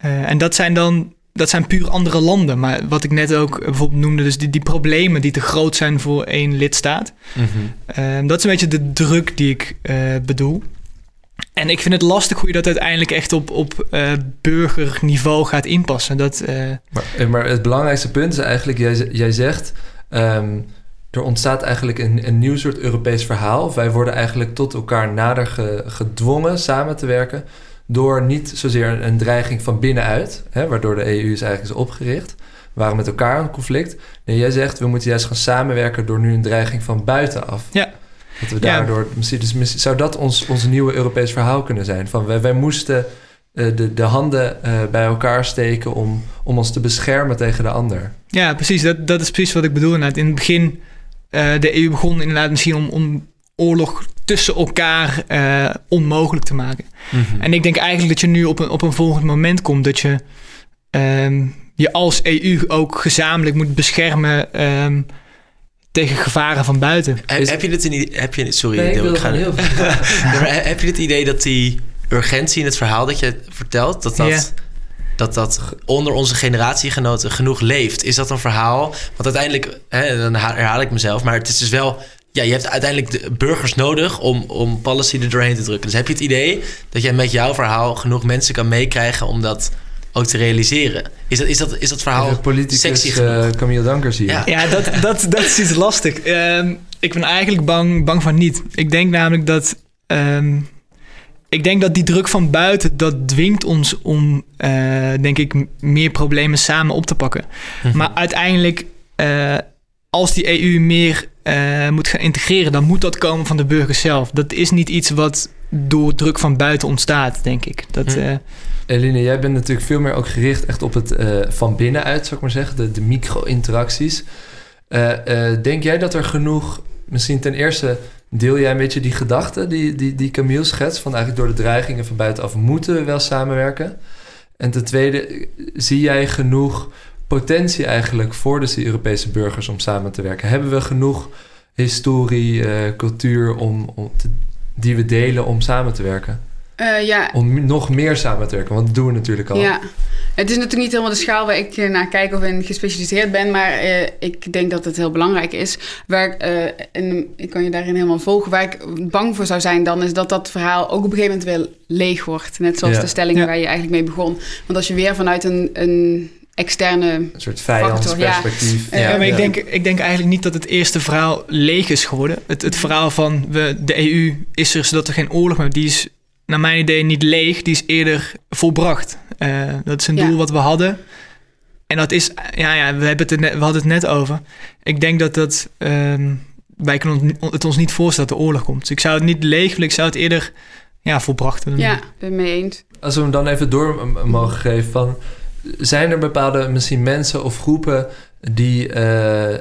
en 0.00 0.38
dat 0.38 0.54
zijn 0.54 0.74
dan 0.74 1.12
dat 1.32 1.48
zijn 1.48 1.66
puur 1.66 1.90
andere 1.90 2.20
landen. 2.20 2.58
Maar 2.58 2.80
wat 2.88 3.04
ik 3.04 3.10
net 3.10 3.34
ook 3.34 3.64
bijvoorbeeld 3.64 4.00
noemde, 4.00 4.22
dus 4.22 4.38
die, 4.38 4.50
die 4.50 4.62
problemen 4.62 5.20
die 5.20 5.30
te 5.30 5.40
groot 5.40 5.76
zijn 5.76 6.00
voor 6.00 6.22
één 6.22 6.56
lidstaat. 6.56 7.12
Mm 7.34 8.26
dat 8.26 8.38
is 8.38 8.44
een 8.44 8.50
beetje 8.50 8.68
de 8.68 8.92
druk 8.92 9.36
die 9.36 9.50
ik 9.50 9.76
uh, 9.82 9.96
bedoel. 10.24 10.62
En 11.52 11.70
ik 11.70 11.80
vind 11.80 11.94
het 11.94 12.02
lastig 12.02 12.38
hoe 12.38 12.48
je 12.48 12.54
dat 12.54 12.66
uiteindelijk 12.66 13.10
echt 13.10 13.32
op, 13.32 13.50
op 13.50 13.86
uh, 13.90 14.12
burgerniveau 14.40 15.44
gaat 15.44 15.66
inpassen. 15.66 16.16
Dat, 16.16 16.42
uh... 16.48 16.70
maar, 16.90 17.28
maar, 17.28 17.48
het 17.48 17.62
belangrijkste 17.62 18.10
punt 18.10 18.32
is 18.32 18.38
eigenlijk, 18.38 18.78
jij, 18.78 19.08
jij 19.12 19.32
zegt, 19.32 19.72
um, 20.10 20.66
er 21.10 21.22
ontstaat 21.22 21.62
eigenlijk 21.62 21.98
een, 21.98 22.26
een 22.26 22.38
nieuw 22.38 22.56
soort 22.56 22.78
Europees 22.78 23.24
verhaal. 23.24 23.74
Wij 23.74 23.90
worden 23.90 24.14
eigenlijk 24.14 24.54
tot 24.54 24.74
elkaar 24.74 25.12
nader 25.12 25.46
ge, 25.46 25.82
gedwongen 25.86 26.58
samen 26.58 26.96
te 26.96 27.06
werken 27.06 27.44
door 27.86 28.22
niet 28.22 28.52
zozeer 28.54 29.02
een, 29.02 29.18
dreiging 29.18 29.62
van 29.62 29.78
binnenuit, 29.78 30.42
hè, 30.50 30.66
waardoor 30.66 30.94
de 30.94 31.04
EU 31.04 31.32
is 31.32 31.42
eigenlijk 31.42 31.62
is 31.62 31.80
opgericht. 31.80 32.34
We 32.72 32.80
waren 32.80 32.96
met 32.96 33.06
elkaar 33.06 33.40
in 33.40 33.50
conflict. 33.50 33.96
Nee, 34.24 34.36
jij 34.36 34.50
zegt 34.50 34.78
we 34.78 34.86
moeten 34.86 35.08
juist 35.08 35.24
gaan 35.24 35.36
samenwerken 35.36 36.06
door 36.06 36.18
nu 36.18 36.32
een 36.32 36.42
dreiging 36.42 36.82
van 36.82 37.04
buitenaf. 37.04 37.64
Ja. 37.72 37.92
Dat 38.40 38.50
we 38.50 38.58
daardoor, 38.58 39.06
dus 39.14 39.74
zou 39.76 39.96
dat 39.96 40.16
ons, 40.16 40.46
ons 40.46 40.64
nieuwe 40.64 40.92
Europees 40.92 41.32
verhaal 41.32 41.62
kunnen 41.62 41.84
zijn? 41.84 42.08
Van 42.08 42.26
wij, 42.26 42.40
wij 42.40 42.52
moesten 42.52 43.06
uh, 43.54 43.76
de, 43.76 43.94
de 43.94 44.02
handen 44.02 44.56
uh, 44.64 44.80
bij 44.90 45.04
elkaar 45.04 45.44
steken 45.44 45.94
om, 45.94 46.24
om 46.44 46.58
ons 46.58 46.72
te 46.72 46.80
beschermen 46.80 47.36
tegen 47.36 47.64
de 47.64 47.70
ander. 47.70 48.12
Ja, 48.26 48.54
precies. 48.54 48.82
Dat, 48.82 49.06
dat 49.06 49.20
is 49.20 49.30
precies 49.30 49.54
wat 49.54 49.64
ik 49.64 49.72
bedoel. 49.72 49.94
In 49.94 50.02
het 50.02 50.34
begin, 50.34 50.80
uh, 51.30 51.52
de 51.60 51.76
EU 51.76 51.90
begon 51.90 52.20
inderdaad 52.20 52.50
misschien 52.50 52.74
om, 52.74 52.88
om 52.88 53.28
oorlog 53.56 54.04
tussen 54.24 54.54
elkaar 54.54 55.24
onmogelijk 55.88 56.44
te 56.44 56.54
maken. 56.54 56.84
Mm 57.10 57.24
-hmm. 57.30 57.40
En 57.40 57.52
ik 57.52 57.62
denk 57.62 57.76
eigenlijk 57.76 58.08
dat 58.08 58.20
je 58.20 58.26
nu 58.26 58.44
op 58.44 58.58
een, 58.58 58.68
op 58.68 58.82
een 58.82 58.92
volgend 58.92 59.24
moment 59.24 59.62
komt 59.62 59.84
dat 59.84 59.98
je 59.98 60.18
um, 60.90 61.54
je 61.74 61.92
als 61.92 62.22
EU 62.22 62.64
ook 62.66 62.98
gezamenlijk 62.98 63.56
moet 63.56 63.74
beschermen 63.74 64.64
um, 64.64 65.06
tegen 65.92 66.16
gevaren 66.16 66.64
van 66.64 66.78
buiten. 66.78 67.18
He, 67.26 67.42
heb 67.42 67.62
je 67.62 67.70
het 67.70 67.84
in, 67.84 68.08
heb 68.12 68.34
je 68.34 68.52
sorry, 68.52 68.78
nee, 68.78 68.94
ik, 68.94 69.02
ik 69.02 69.18
ga 69.18 69.32
heel 69.32 69.52
veel. 69.56 69.84
maar 70.22 70.64
heb 70.64 70.80
je 70.80 70.86
het 70.86 70.98
idee 70.98 71.24
dat 71.24 71.42
die 71.42 71.80
urgentie 72.08 72.60
in 72.60 72.66
het 72.66 72.76
verhaal 72.76 73.06
dat 73.06 73.18
je 73.18 73.36
vertelt 73.48 74.02
dat 74.02 74.16
dat 74.16 74.28
yeah. 74.28 74.42
dat 75.16 75.34
dat 75.34 75.60
onder 75.84 76.12
onze 76.12 76.34
generatiegenoten 76.34 77.30
genoeg 77.30 77.60
leeft? 77.60 78.04
Is 78.04 78.14
dat 78.14 78.30
een 78.30 78.38
verhaal? 78.38 78.94
Want 79.16 79.36
uiteindelijk, 79.36 79.80
hè, 79.88 80.16
dan 80.16 80.34
herhaal 80.34 80.80
ik 80.80 80.90
mezelf, 80.90 81.22
maar 81.22 81.34
het 81.34 81.48
is 81.48 81.58
dus 81.58 81.68
wel 81.68 82.02
ja, 82.32 82.42
je 82.42 82.52
hebt 82.52 82.68
uiteindelijk 82.68 83.10
de 83.10 83.30
burgers 83.30 83.74
nodig 83.74 84.18
om, 84.18 84.44
om 84.46 84.80
policy 84.80 85.18
er 85.20 85.30
doorheen 85.30 85.54
te 85.54 85.62
drukken. 85.62 85.86
Dus 85.86 85.92
heb 85.92 86.06
je 86.06 86.12
het 86.12 86.22
idee 86.22 86.62
dat 86.88 87.02
jij 87.02 87.12
met 87.12 87.30
jouw 87.30 87.54
verhaal 87.54 87.94
genoeg 87.94 88.24
mensen 88.24 88.54
kan 88.54 88.68
meekrijgen 88.68 89.26
om 89.26 89.40
dat 89.40 89.70
ook 90.12 90.26
te 90.26 90.36
realiseren? 90.36 91.10
Is 91.28 91.38
dat, 91.38 91.46
is 91.46 91.58
dat, 91.58 91.76
is 91.78 91.88
dat 91.88 92.02
verhaal 92.02 92.38
politicus, 92.38 92.80
sexy? 92.80 93.20
Uh, 93.20 93.50
Camille 93.50 93.82
Dankers 93.82 94.18
hier. 94.18 94.28
Ja, 94.28 94.42
ja 94.46 94.66
dat, 94.66 94.90
dat, 95.00 95.26
dat 95.28 95.44
is 95.44 95.58
iets 95.58 95.74
lastig. 95.74 96.26
Um, 96.26 96.78
ik 96.98 97.12
ben 97.12 97.22
eigenlijk 97.22 97.64
bang, 97.64 98.04
bang 98.04 98.22
van 98.22 98.34
niet. 98.34 98.62
Ik 98.74 98.90
denk 98.90 99.10
namelijk 99.10 99.46
dat... 99.46 99.76
Um, 100.06 100.68
ik 101.48 101.64
denk 101.64 101.80
dat 101.80 101.94
die 101.94 102.02
druk 102.02 102.28
van 102.28 102.50
buiten, 102.50 102.96
dat 102.96 103.28
dwingt 103.28 103.64
ons 103.64 104.02
om, 104.02 104.44
uh, 104.58 104.70
denk 105.20 105.38
ik, 105.38 105.54
meer 105.80 106.10
problemen 106.10 106.58
samen 106.58 106.94
op 106.94 107.06
te 107.06 107.14
pakken. 107.14 107.44
Mm 107.44 107.90
-hmm. 107.90 107.98
Maar 107.98 108.10
uiteindelijk, 108.14 108.84
uh, 109.16 109.56
als 110.10 110.34
die 110.34 110.62
EU 110.62 110.80
meer 110.80 111.28
uh, 111.44 111.88
moet 111.88 112.08
gaan 112.08 112.20
integreren, 112.20 112.72
dan 112.72 112.84
moet 112.84 113.00
dat 113.00 113.18
komen 113.18 113.46
van 113.46 113.56
de 113.56 113.64
burgers 113.64 114.00
zelf. 114.00 114.30
Dat 114.30 114.52
is 114.52 114.70
niet 114.70 114.88
iets 114.88 115.10
wat 115.10 115.48
door 115.70 116.14
druk 116.14 116.38
van 116.38 116.56
buiten 116.56 116.88
ontstaat, 116.88 117.44
denk 117.44 117.64
ik. 117.64 117.84
Dat, 117.90 118.16
uh... 118.16 118.34
Eline, 118.90 119.22
jij 119.22 119.38
bent 119.38 119.54
natuurlijk 119.54 119.86
veel 119.86 120.00
meer 120.00 120.12
ook 120.12 120.28
gericht 120.28 120.66
echt 120.66 120.82
op 120.82 120.94
het 120.94 121.10
uh, 121.12 121.40
van 121.48 121.76
binnenuit, 121.76 122.22
zou 122.22 122.34
ik 122.34 122.40
maar 122.40 122.50
zeggen, 122.50 122.76
de, 122.76 122.90
de 122.90 123.00
micro-interacties. 123.00 124.24
denk 125.62 125.82
jij 125.82 125.98
dat 125.98 126.14
er 126.14 126.24
genoeg, 126.24 126.82
misschien 127.04 127.40
ten 127.40 127.54
eerste 127.54 127.98
deel 128.28 128.58
jij 128.58 128.70
een 128.70 128.76
beetje 128.76 129.00
die 129.00 129.12
gedachte 129.12 129.66
die, 129.66 129.94
die, 129.94 130.14
die 130.14 130.30
Camille 130.30 130.64
schetst, 130.64 131.00
van 131.00 131.14
eigenlijk 131.14 131.44
door 131.44 131.56
de 131.56 131.62
dreigingen 131.62 132.04
van 132.04 132.16
buitenaf 132.16 132.54
moeten 132.54 132.94
we 132.94 133.04
wel 133.04 133.18
samenwerken? 133.18 133.98
En 134.56 134.70
ten 134.70 134.84
tweede, 134.84 135.48
zie 135.74 136.00
jij 136.00 136.26
genoeg 136.26 136.90
potentie 137.26 137.86
eigenlijk 137.86 138.34
voor 138.34 138.60
de 138.60 138.84
Europese 138.84 139.28
burgers 139.28 139.68
om 139.68 139.78
samen 139.78 140.12
te 140.12 140.22
werken? 140.22 140.48
Hebben 140.48 140.70
we 140.70 140.80
genoeg 140.80 141.28
historie, 141.74 142.64
cultuur 142.96 143.54
om, 143.54 143.90
om 143.94 144.10
die 144.74 144.96
we 144.96 145.04
delen 145.04 145.46
om 145.46 145.60
samen 145.60 145.92
te 145.92 146.02
werken? 146.02 146.49
Uh, 146.80 147.06
ja. 147.06 147.30
Om 147.32 147.66
nog 147.66 147.90
meer 147.90 148.16
samen 148.16 148.48
te 148.48 148.56
werken, 148.56 148.74
want 148.74 148.86
dat 148.86 148.94
doen 148.94 149.06
we 149.06 149.12
natuurlijk 149.12 149.50
al. 149.50 149.58
Ja. 149.58 149.80
Het 150.34 150.50
is 150.50 150.56
natuurlijk 150.56 150.82
niet 150.82 150.90
helemaal 150.90 151.12
de 151.12 151.18
schaal 151.18 151.46
waar 151.46 151.58
ik 151.58 151.76
naar 151.76 152.08
kijk 152.08 152.34
of 152.34 152.42
in 152.42 152.62
gespecialiseerd 152.62 153.32
ben, 153.32 153.50
maar 153.50 153.84
uh, 153.84 154.02
ik 154.18 154.52
denk 154.52 154.70
dat 154.70 154.84
het 154.84 154.96
heel 154.96 155.10
belangrijk 155.10 155.52
is. 155.52 155.78
Waar, 156.06 156.36
en 156.92 157.26
ik 157.36 157.50
kan 157.50 157.64
je 157.64 157.70
daarin 157.70 157.94
helemaal 157.94 158.18
volgen. 158.18 158.50
Waar 158.50 158.62
ik 158.62 158.78
bang 159.10 159.36
voor 159.36 159.46
zou 159.46 159.60
zijn 159.60 159.82
dan, 159.82 160.02
is 160.02 160.12
dat 160.12 160.28
dat 160.28 160.50
verhaal 160.50 160.90
ook 160.90 161.04
op 161.04 161.12
een 161.12 161.18
gegeven 161.18 161.38
moment 161.38 161.44
weer 161.44 161.68
leeg 161.86 162.24
wordt. 162.24 162.58
Net 162.58 162.78
zoals 162.78 162.94
ja. 162.94 163.00
de 163.00 163.06
stelling 163.06 163.38
ja. 163.38 163.46
waar 163.46 163.58
je 163.58 163.66
eigenlijk 163.66 163.94
mee 163.94 164.02
begon. 164.04 164.38
Want 164.66 164.78
als 164.78 164.88
je 164.88 164.94
weer 164.94 165.14
vanuit 165.14 165.44
een, 165.44 165.70
een 165.72 166.30
externe 166.54 167.12
een 167.12 167.32
soort 167.36 167.60
vijandsperspectief. 167.60 168.90
Ja. 168.90 168.98
Ja, 168.98 169.16
maar 169.16 169.26
ik, 169.26 169.36
denk, 169.36 169.56
ik 169.56 169.84
denk 169.84 169.98
eigenlijk 169.98 170.28
niet 170.28 170.42
dat 170.42 170.54
het 170.54 170.66
eerste 170.66 171.00
verhaal 171.00 171.42
leeg 171.46 171.88
is 171.88 172.04
geworden. 172.04 172.38
Het, 172.46 172.62
het 172.62 172.76
verhaal 172.76 173.10
van 173.10 173.46
we, 173.48 173.76
de 173.78 173.98
EU 173.98 174.46
is 174.54 174.74
er 174.74 174.84
zodat 174.84 175.08
er 175.08 175.14
geen 175.14 175.32
oorlog 175.32 175.58
meer 175.58 175.70
die 175.70 175.84
is 175.84 176.08
naar 176.50 176.60
mijn 176.60 176.78
idee 176.78 177.02
niet 177.02 177.22
leeg, 177.22 177.62
die 177.62 177.74
is 177.74 177.82
eerder 177.86 178.32
volbracht. 178.48 179.18
Uh, 179.38 179.74
dat 179.84 180.00
is 180.00 180.06
een 180.06 180.16
doel 180.16 180.36
wat 180.36 180.50
we 180.50 180.58
hadden. 180.58 180.98
En 181.86 181.96
dat 181.96 182.12
is, 182.12 182.30
ja, 182.54 182.74
ja 182.74 182.96
we, 182.96 183.04
hebben 183.04 183.26
het 183.28 183.40
net, 183.40 183.52
we 183.52 183.58
hadden 183.58 183.82
het 183.82 183.90
net 183.90 184.06
over. 184.06 184.40
Ik 184.82 185.00
denk 185.00 185.18
dat 185.18 185.34
dat, 185.34 185.68
um, 185.78 186.42
wij 186.76 186.98
kunnen 186.98 187.36
het 187.40 187.64
ons 187.64 187.76
niet 187.76 187.92
voorstellen 187.92 188.28
dat 188.28 188.38
de 188.38 188.44
oorlog 188.44 188.64
komt. 188.64 188.80
Dus 188.80 188.90
ik 188.90 189.00
zou 189.00 189.14
het 189.14 189.24
niet 189.24 189.44
leeg 189.44 189.70
willen, 189.70 189.84
ik 189.84 189.92
zou 189.92 190.08
het 190.08 190.16
eerder 190.16 190.52
ja, 191.00 191.20
volbracht 191.20 191.64
willen 191.64 191.78
Ja, 191.78 192.00
ben 192.18 192.34
mee 192.34 192.62
eens. 192.62 192.84
Als 193.00 193.14
we 193.14 193.20
hem 193.20 193.30
dan 193.30 193.46
even 193.46 193.70
door 193.70 194.08
mogen 194.24 194.56
geven 194.56 194.90
van 194.90 195.16
zijn 195.78 196.10
er 196.10 196.18
bepaalde 196.18 196.68
misschien 196.68 197.02
mensen 197.02 197.44
of 197.44 197.58
groepen 197.58 198.06
die, 198.40 198.94
uh, 198.94 199.56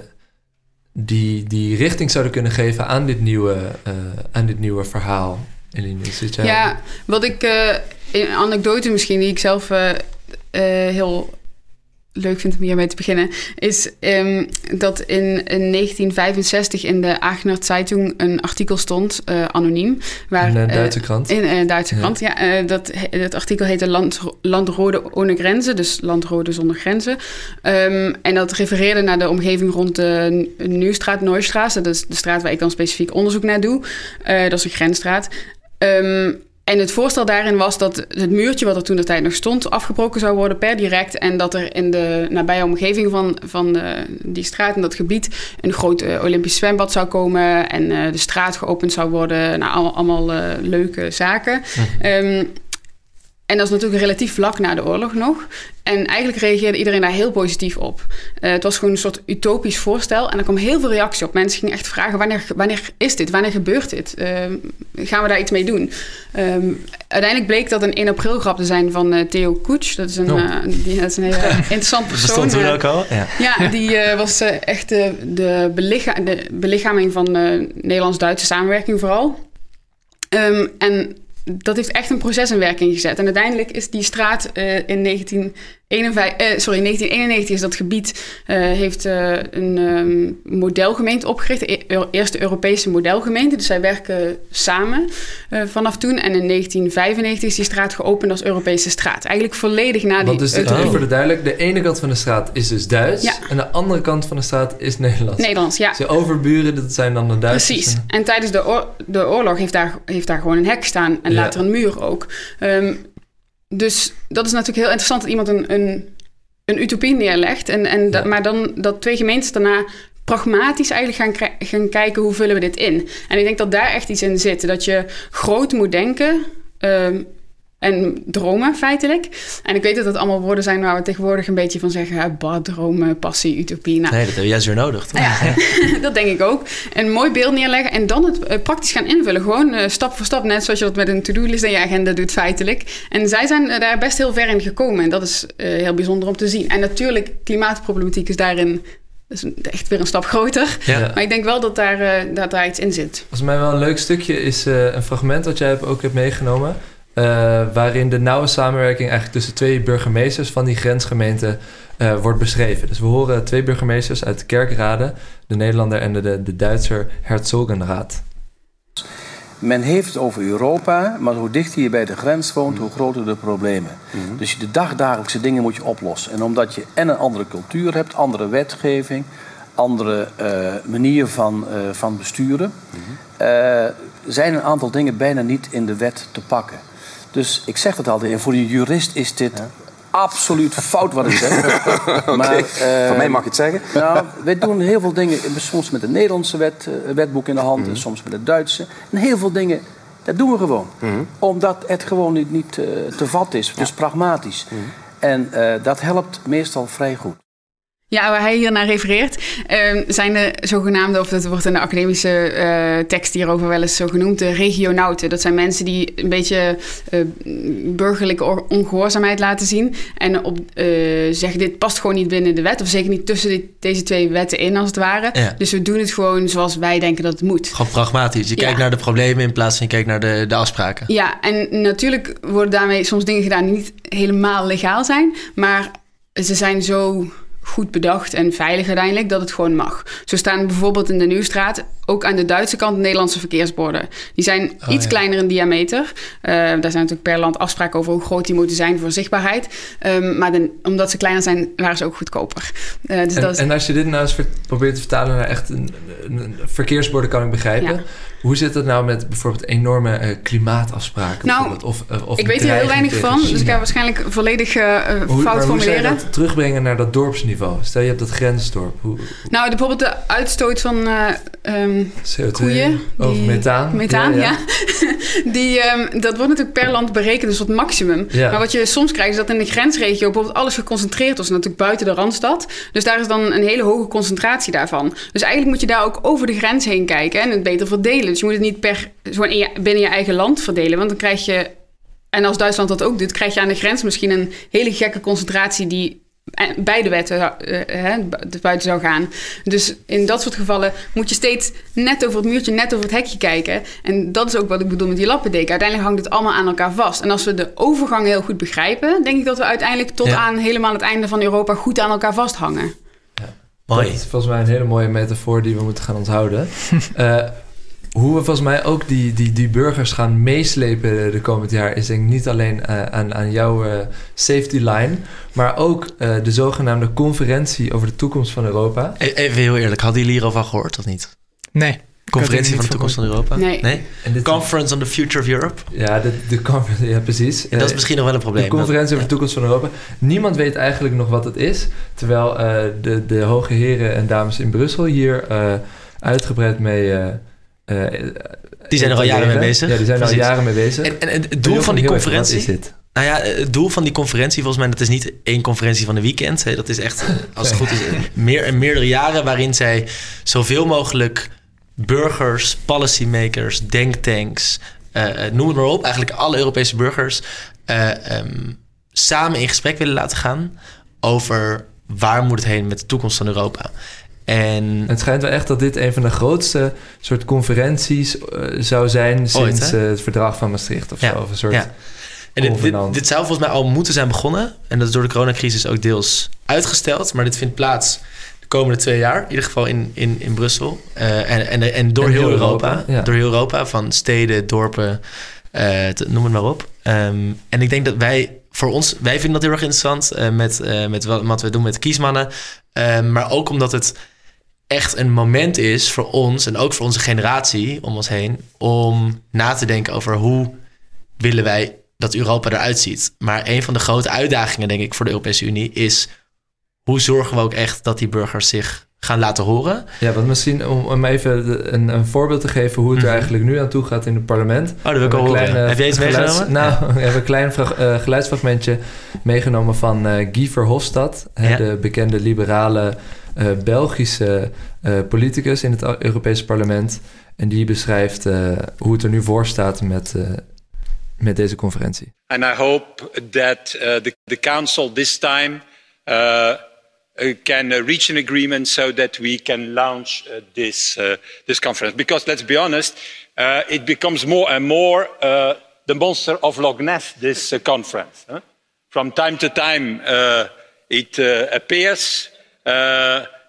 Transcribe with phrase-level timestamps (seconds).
[0.93, 3.93] die, die richting zouden kunnen geven aan dit nieuwe, uh,
[4.31, 5.39] aan dit nieuwe verhaal?
[5.71, 7.73] Eline, zit jij ja, wat ik, uh,
[8.11, 9.71] een anekdote misschien, die ik zelf
[10.51, 11.37] heel
[12.13, 17.57] leuk vind om hiermee te beginnen, is um, dat in, in 1965 in de Aachener
[17.59, 19.97] Zeitung een artikel stond, anoniem.
[20.29, 21.29] Waar, in een Duitse krant?
[21.29, 22.01] In een Duitse ja.
[22.01, 22.61] krant, ja.
[22.61, 27.17] Dat, dat artikel heette Land, Landrode ohne Grenzen, dus Landrode zonder grenzen.
[27.63, 31.73] Um, en dat refereerde naar de omgeving rond de Nieuwstraat, Nooistraat.
[31.73, 33.83] Dat is de straat waar ik dan specifiek onderzoek naar doe.
[34.23, 35.27] Dat is een grensstraat.
[35.79, 39.33] Um, en het voorstel daarin was dat het muurtje wat er toen de tijd nog
[39.33, 41.17] stond afgebroken zou worden per direct.
[41.17, 45.53] En dat er in de nabije omgeving van, van de, die straat en dat gebied
[45.61, 47.69] een groot uh, Olympisch zwembad zou komen.
[47.69, 49.59] En uh, de straat geopend zou worden.
[49.59, 51.61] Nou, allemaal, leuke zaken.
[52.01, 52.25] Mhm.
[52.25, 52.53] Um,
[53.49, 55.47] en dat is natuurlijk relatief vlak na de oorlog nog.
[55.83, 58.05] En eigenlijk reageerde iedereen daar heel positief op.
[58.41, 60.31] Uh, het was gewoon een soort utopisch voorstel.
[60.31, 61.33] En er kwam heel veel reactie op.
[61.33, 63.29] Mensen gingen echt vragen: wanneer, wanneer is dit?
[63.29, 64.13] Wanneer gebeurt dit?
[64.17, 64.27] Uh,
[64.95, 65.91] gaan we daar iets mee doen?
[66.37, 69.95] Um, uiteindelijk bleek dat een 1 april grap te zijn van uh, Theo Koets.
[69.95, 70.63] Dat is een, oh.
[70.65, 72.27] die, dat is een hele interessant persoon.
[72.27, 73.05] Dat stond toen ook al?
[73.09, 77.31] Ja, ja die was echt de, de, belicha de belichaming van
[77.73, 79.47] Nederlands-Duitse samenwerking vooral.
[80.29, 83.19] Um, en dat heeft echt een proces in werking gezet.
[83.19, 85.01] En uiteindelijk is die straat uh, in
[85.89, 91.59] 51, uh, sorry, 1991 is dat gebied, uh, heeft uh, een um, modelgemeente opgericht.
[91.59, 93.55] De e eerste Europese modelgemeente.
[93.55, 95.09] Dus zij werken samen
[95.65, 96.17] vanaf toen.
[96.17, 99.25] En in 1995 is die straat geopend als Europese straat.
[99.25, 100.25] Eigenlijk volledig na die...
[100.25, 103.23] Want dus uh, voor de duidelijk, de ene kant van de straat is dus Duits.
[103.23, 103.33] Ja.
[103.49, 105.41] En de andere kant van de straat is Nederlands.
[105.41, 105.93] Nederlands, ja.
[105.97, 107.79] De overburen, dat zijn dan de Duitsers.
[107.79, 107.97] Precies.
[108.07, 111.19] En tijdens de, oor de oorlog heeft daar, heeft daar gewoon een hek staan.
[111.23, 111.41] En ja.
[111.41, 112.27] later een muur ook.
[112.59, 113.07] Um,
[113.75, 116.15] dus dat is natuurlijk heel interessant dat iemand een, een,
[116.65, 117.69] een utopie neerlegt.
[117.69, 119.85] En, en dat, maar dan dat twee gemeentes daarna
[120.23, 123.09] pragmatisch eigenlijk gaan, gaan kijken hoe vullen we dit in.
[123.27, 124.67] En ik denk dat daar echt iets in zit.
[124.67, 126.45] Dat je groot moet denken.
[126.79, 127.27] Um,
[127.79, 129.27] en dromen feitelijk.
[129.63, 132.37] En ik weet dat dat allemaal woorden zijn waar we tegenwoordig een beetje van zeggen:
[132.37, 133.99] bad, dromen, passie, utopie.
[133.99, 135.05] Nou, nee, dat heb jij zo nodig.
[135.05, 135.21] Toch?
[135.21, 135.37] Ja,
[136.01, 136.63] dat denk ik ook.
[136.93, 139.41] Een mooi beeld neerleggen en dan het uh, praktisch gaan invullen.
[139.41, 142.11] Gewoon uh, stap voor stap, net zoals je dat met een to-do-list in je agenda
[142.11, 143.05] doet, feitelijk.
[143.09, 145.03] En zij zijn uh, daar best heel ver in gekomen.
[145.03, 146.69] En dat is heel bijzonder om te zien.
[146.69, 148.85] En natuurlijk, klimaatproblematiek is daarin
[149.27, 150.77] is echt weer een stap groter.
[150.85, 150.99] Ja.
[150.99, 153.17] Maar ik denk wel dat daar, dat daar iets in zit.
[153.17, 156.75] Volgens mij wel een leuk stukje is een fragment dat jij ook hebt meegenomen.
[157.19, 161.57] Uh, waarin de nauwe samenwerking eigenlijk tussen twee burgemeesters van die grensgemeente
[161.97, 162.87] uh, wordt beschreven.
[162.87, 165.13] Dus we horen twee burgemeesters uit de Kerkrade,
[165.47, 168.21] de Nederlander en de, de, de Duitser Herzogenraad.
[169.59, 173.25] Men heeft het over Europa, maar hoe dichter je bij de grens woont, hoe groter
[173.25, 173.91] de problemen.
[174.11, 174.37] Mm -hmm.
[174.37, 176.31] Dus de dagdagelijkse dingen moet je oplossen.
[176.31, 179.23] En omdat je en een andere cultuur hebt, andere wetgeving,
[179.75, 183.93] andere uh, manier van, van besturen, mm -hmm.
[184.27, 186.77] zijn een aantal dingen bijna niet in de wet te pakken.
[187.31, 189.67] Dus ik zeg het altijd, en voor een jurist is dit ja.
[190.09, 191.85] absoluut fout wat ik zeg.
[191.99, 192.35] okay.
[192.37, 193.81] maar, uh, Van mij mag je het zeggen.
[193.93, 197.61] nou, wij doen heel veel dingen, soms met de Nederlandse wet, uh, wetboek in de
[197.61, 197.89] hand, mm.
[197.89, 198.85] en soms met het Duitse.
[199.09, 199.81] En heel veel dingen,
[200.23, 200.87] dat doen we gewoon.
[200.99, 201.27] Mm.
[201.39, 202.85] Omdat het gewoon niet, niet uh,
[203.17, 203.95] te vat is, dus ja.
[203.95, 204.65] pragmatisch.
[204.69, 204.79] Mm.
[205.19, 205.49] En
[205.83, 207.35] dat helpt meestal vrij goed.
[208.11, 209.37] Ja, waar hij hier naar refereert,
[209.71, 213.95] uh, zijn de zogenaamde, of dat wordt in de academische uh, tekst hierover wel eens
[213.95, 215.29] zo genoemd, de regionauten.
[215.29, 216.77] Dat zijn mensen die een beetje
[217.11, 217.19] uh,
[217.95, 219.95] burgerlijke ongehoorzaamheid laten zien.
[220.17, 220.85] En op, eh,
[221.31, 224.57] zeggen, dit past gewoon niet binnen de wet, of zeker niet tussen deze twee wetten
[224.57, 225.29] in, als het ware.
[225.33, 225.55] Ja.
[225.57, 227.67] Dus we doen het gewoon zoals wij denken dat het moet.
[227.67, 228.49] Gewoon pragmatisch.
[228.49, 231.05] Je kijkt naar de problemen in plaats van je kijkt naar de, de afspraken.
[231.13, 235.91] Ja, en natuurlijk worden daarmee soms dingen gedaan die niet helemaal legaal zijn, maar
[236.33, 237.27] ze zijn zo
[237.69, 240.03] goed bedacht en veilig uiteindelijk dat het gewoon mag.
[240.25, 244.09] Zo staan bijvoorbeeld in de Nieuwstraat ook aan de Duitse kant Nederlandse verkeersborden.
[244.33, 245.09] Die zijn oh, iets ja.
[245.09, 245.99] kleiner in diameter.
[245.99, 249.67] Uh, daar zijn natuurlijk per land afspraken over hoe groot die moeten zijn voor zichtbaarheid.
[250.05, 252.71] Um, maar de, omdat ze kleiner zijn, waren ze ook goedkoper.
[253.03, 253.57] Uh, dus en, dat is...
[253.57, 254.35] en, als je dit nou eens
[254.67, 255.89] probeert te vertalen naar echt een,
[256.29, 257.93] een verkeersborden, kan ik begrijpen.
[257.93, 258.01] Ja.
[258.41, 261.47] Hoe zit het nou met bijvoorbeeld enorme uh, klimaatafspraken?
[261.47, 265.41] Nou, of, of ik weet hier heel weinig van, dus ik ga waarschijnlijk volledig hoe,
[265.41, 266.09] fout formuleren.
[266.09, 267.58] Hoe dat terugbrengen naar dat dorpsniveau?
[267.81, 268.95] Stel je hebt dat grensdorp.
[269.01, 269.27] Hoe, hoe...
[269.49, 271.07] Nou, bijvoorbeeld de uitstoot van
[271.63, 272.99] um, CO2 koeien.
[273.17, 273.95] Of die, methaan.
[273.95, 274.39] Methaan, ja.
[274.39, 274.57] ja.
[275.51, 278.27] die, um, dat wordt natuurlijk per land berekend, dus tot maximum.
[278.29, 278.49] Ja.
[278.49, 281.49] Maar wat je soms krijgt, is dat in de grensregio bijvoorbeeld alles geconcentreerd was.
[281.49, 282.67] Natuurlijk buiten de Randstad.
[282.91, 285.13] Dus daar is dan een hele hoge concentratie daarvan.
[285.31, 288.25] Dus eigenlijk moet je daar ook over de grens heen kijken en het beter verdelen.
[288.25, 290.97] Dus je moet het niet per, gewoon je, binnen je eigen land verdelen.
[290.97, 291.69] Want dan krijg je,
[292.29, 295.19] en als Duitsland dat ook doet, krijg je aan de grens misschien een hele gekke
[295.19, 296.21] concentratie die
[296.77, 298.15] beide wetten uh,
[298.61, 299.29] buiten zou gaan.
[299.63, 303.15] Dus in dat soort gevallen moet je steeds net over het muurtje, net over het
[303.15, 303.83] hekje kijken.
[304.03, 305.69] En dat is ook wat ik bedoel met die lappendeken.
[305.69, 307.21] Uiteindelijk hangt het allemaal aan elkaar vast.
[307.21, 310.37] En als we de overgang heel goed begrijpen, denk ik dat we uiteindelijk tot ja.
[310.37, 312.93] aan helemaal het einde van Europa goed aan elkaar vasthangen.
[313.33, 313.53] Ja.
[313.85, 314.05] Mooi.
[314.05, 316.67] Dat is volgens mij een hele mooie metafoor die we moeten gaan onthouden.
[317.17, 317.43] uh,
[318.19, 321.95] hoe we volgens mij ook die, die, die burgers gaan meeslepen de komend jaar...
[321.95, 323.91] is denk ik niet alleen uh, aan, aan jouw uh,
[324.33, 325.15] safety line...
[325.53, 329.13] maar ook uh, de zogenaamde conferentie over de toekomst van Europa.
[329.17, 331.37] E-, even heel eerlijk, hadden jullie hierover gehoord of niet?
[331.71, 331.99] Nee.
[332.29, 333.55] Conferentie van de toekomst van Europa?
[333.55, 333.81] Nee.
[333.81, 334.01] nee?
[334.43, 335.81] Conference on the Future of Europe?
[335.91, 336.61] Ja, de, de
[337.01, 337.69] ja precies.
[337.69, 338.63] En dat is misschien nog wel een probleem.
[338.63, 339.89] De conferentie over de toekomst van Europa.
[340.19, 341.87] Niemand weet eigenlijk nog wat het is.
[342.13, 342.53] Terwijl
[343.01, 345.47] de, de hoge heren en dames in Brussel hier
[346.19, 347.25] uitgebreid mee uh,
[348.87, 349.89] die zijn er al jaren mee bezig.
[349.89, 351.05] Ja, die zijn er al jaren mee bezig.
[351.05, 352.57] En, en, en het doel van die conferentie...
[352.57, 352.93] Is dit?
[353.13, 356.15] Nou ja, het doel van die conferentie, volgens mij, dat is niet één conferentie van
[356.15, 356.63] een weekend.
[356.63, 356.75] Hè.
[356.75, 357.23] Dat is echt,
[357.53, 357.99] als het goed is,
[358.33, 360.07] meer, meerdere jaren waarin zij
[360.43, 361.49] zoveel mogelijk
[361.93, 364.79] burgers, policymakers, denktanks,
[365.13, 367.41] uh, noem het maar op, eigenlijk alle Europese burgers,
[367.85, 368.77] uh, um,
[369.11, 370.79] samen in gesprek willen laten gaan
[371.19, 373.91] over waar moet het heen met de toekomst van Europa.
[374.49, 379.09] En het schijnt wel echt dat dit een van de grootste soort conferenties uh, zou
[379.09, 381.31] zijn sinds uh, het verdrag van Maastricht of ja.
[381.31, 381.37] zo.
[381.37, 381.73] Of een soort...
[381.73, 381.93] Ja.
[382.53, 384.75] En dit, dit, dit, zou volgens mij al moeten zijn begonnen.
[384.87, 387.33] En dat is door de coronacrisis ook deels uitgesteld.
[387.33, 388.19] Maar dit vindt plaats
[388.59, 389.41] de komende twee jaar.
[389.43, 391.01] In ieder geval in, in, in Brussel.
[391.17, 393.03] Uh, en, en, en door heel, Europa.
[393.23, 393.85] Door heel Europa.
[393.85, 395.21] Van steden, dorpen,
[396.27, 396.89] noem het maar op.
[397.03, 400.81] Um, en ik denk dat wij voor ons, wij vinden dat heel erg interessant met,
[401.09, 402.47] met wat, wat, we doen met kiesmannen.
[402.93, 404.13] Uh, maar ook omdat het
[404.89, 409.43] echt een moment is voor ons en ook voor onze generatie om ons heen om
[409.51, 410.73] na te denken over hoe
[411.37, 413.35] willen wij dat Europa eruit ziet.
[413.37, 416.27] Maar een van de grote uitdagingen, denk ik, voor de Europese Unie is
[417.03, 420.05] hoe zorgen we ook echt dat die burgers zich gaan laten horen.
[420.19, 423.33] Ja, want misschien om, om even een, een voorbeeld te geven hoe het er mhm.
[423.35, 424.93] eigenlijk nu aan toe gaat in het parlement.
[424.97, 425.87] Oh, dat wil ik al horen.
[425.87, 426.71] Heb jij iets meegenomen?
[426.71, 428.97] Nou, we hebben een klein uh, geluidsfragmentje
[429.43, 431.77] meegenomen van uh, Guy Verhofstadt, ja.
[431.77, 433.13] de bekende liberale
[433.57, 434.71] uh, Belgische
[435.29, 437.21] politicus in het Europese parlement.
[437.55, 438.43] En die beschrijft
[438.97, 440.33] hoe het er nu voor staat met,
[441.37, 442.33] met deze conferentie.
[442.47, 445.81] And I hope that the, the council this time
[447.63, 450.43] can reach an agreement so that we can launch
[450.73, 451.17] this,
[451.65, 452.15] this conference.
[452.15, 453.17] Because let's be honest,
[453.87, 455.29] it becomes more and more
[456.05, 458.45] the monster of Loch Ness, this conference.
[458.49, 458.59] Huh?
[459.09, 460.21] From time to time,
[461.07, 461.39] it
[461.71, 462.49] appears,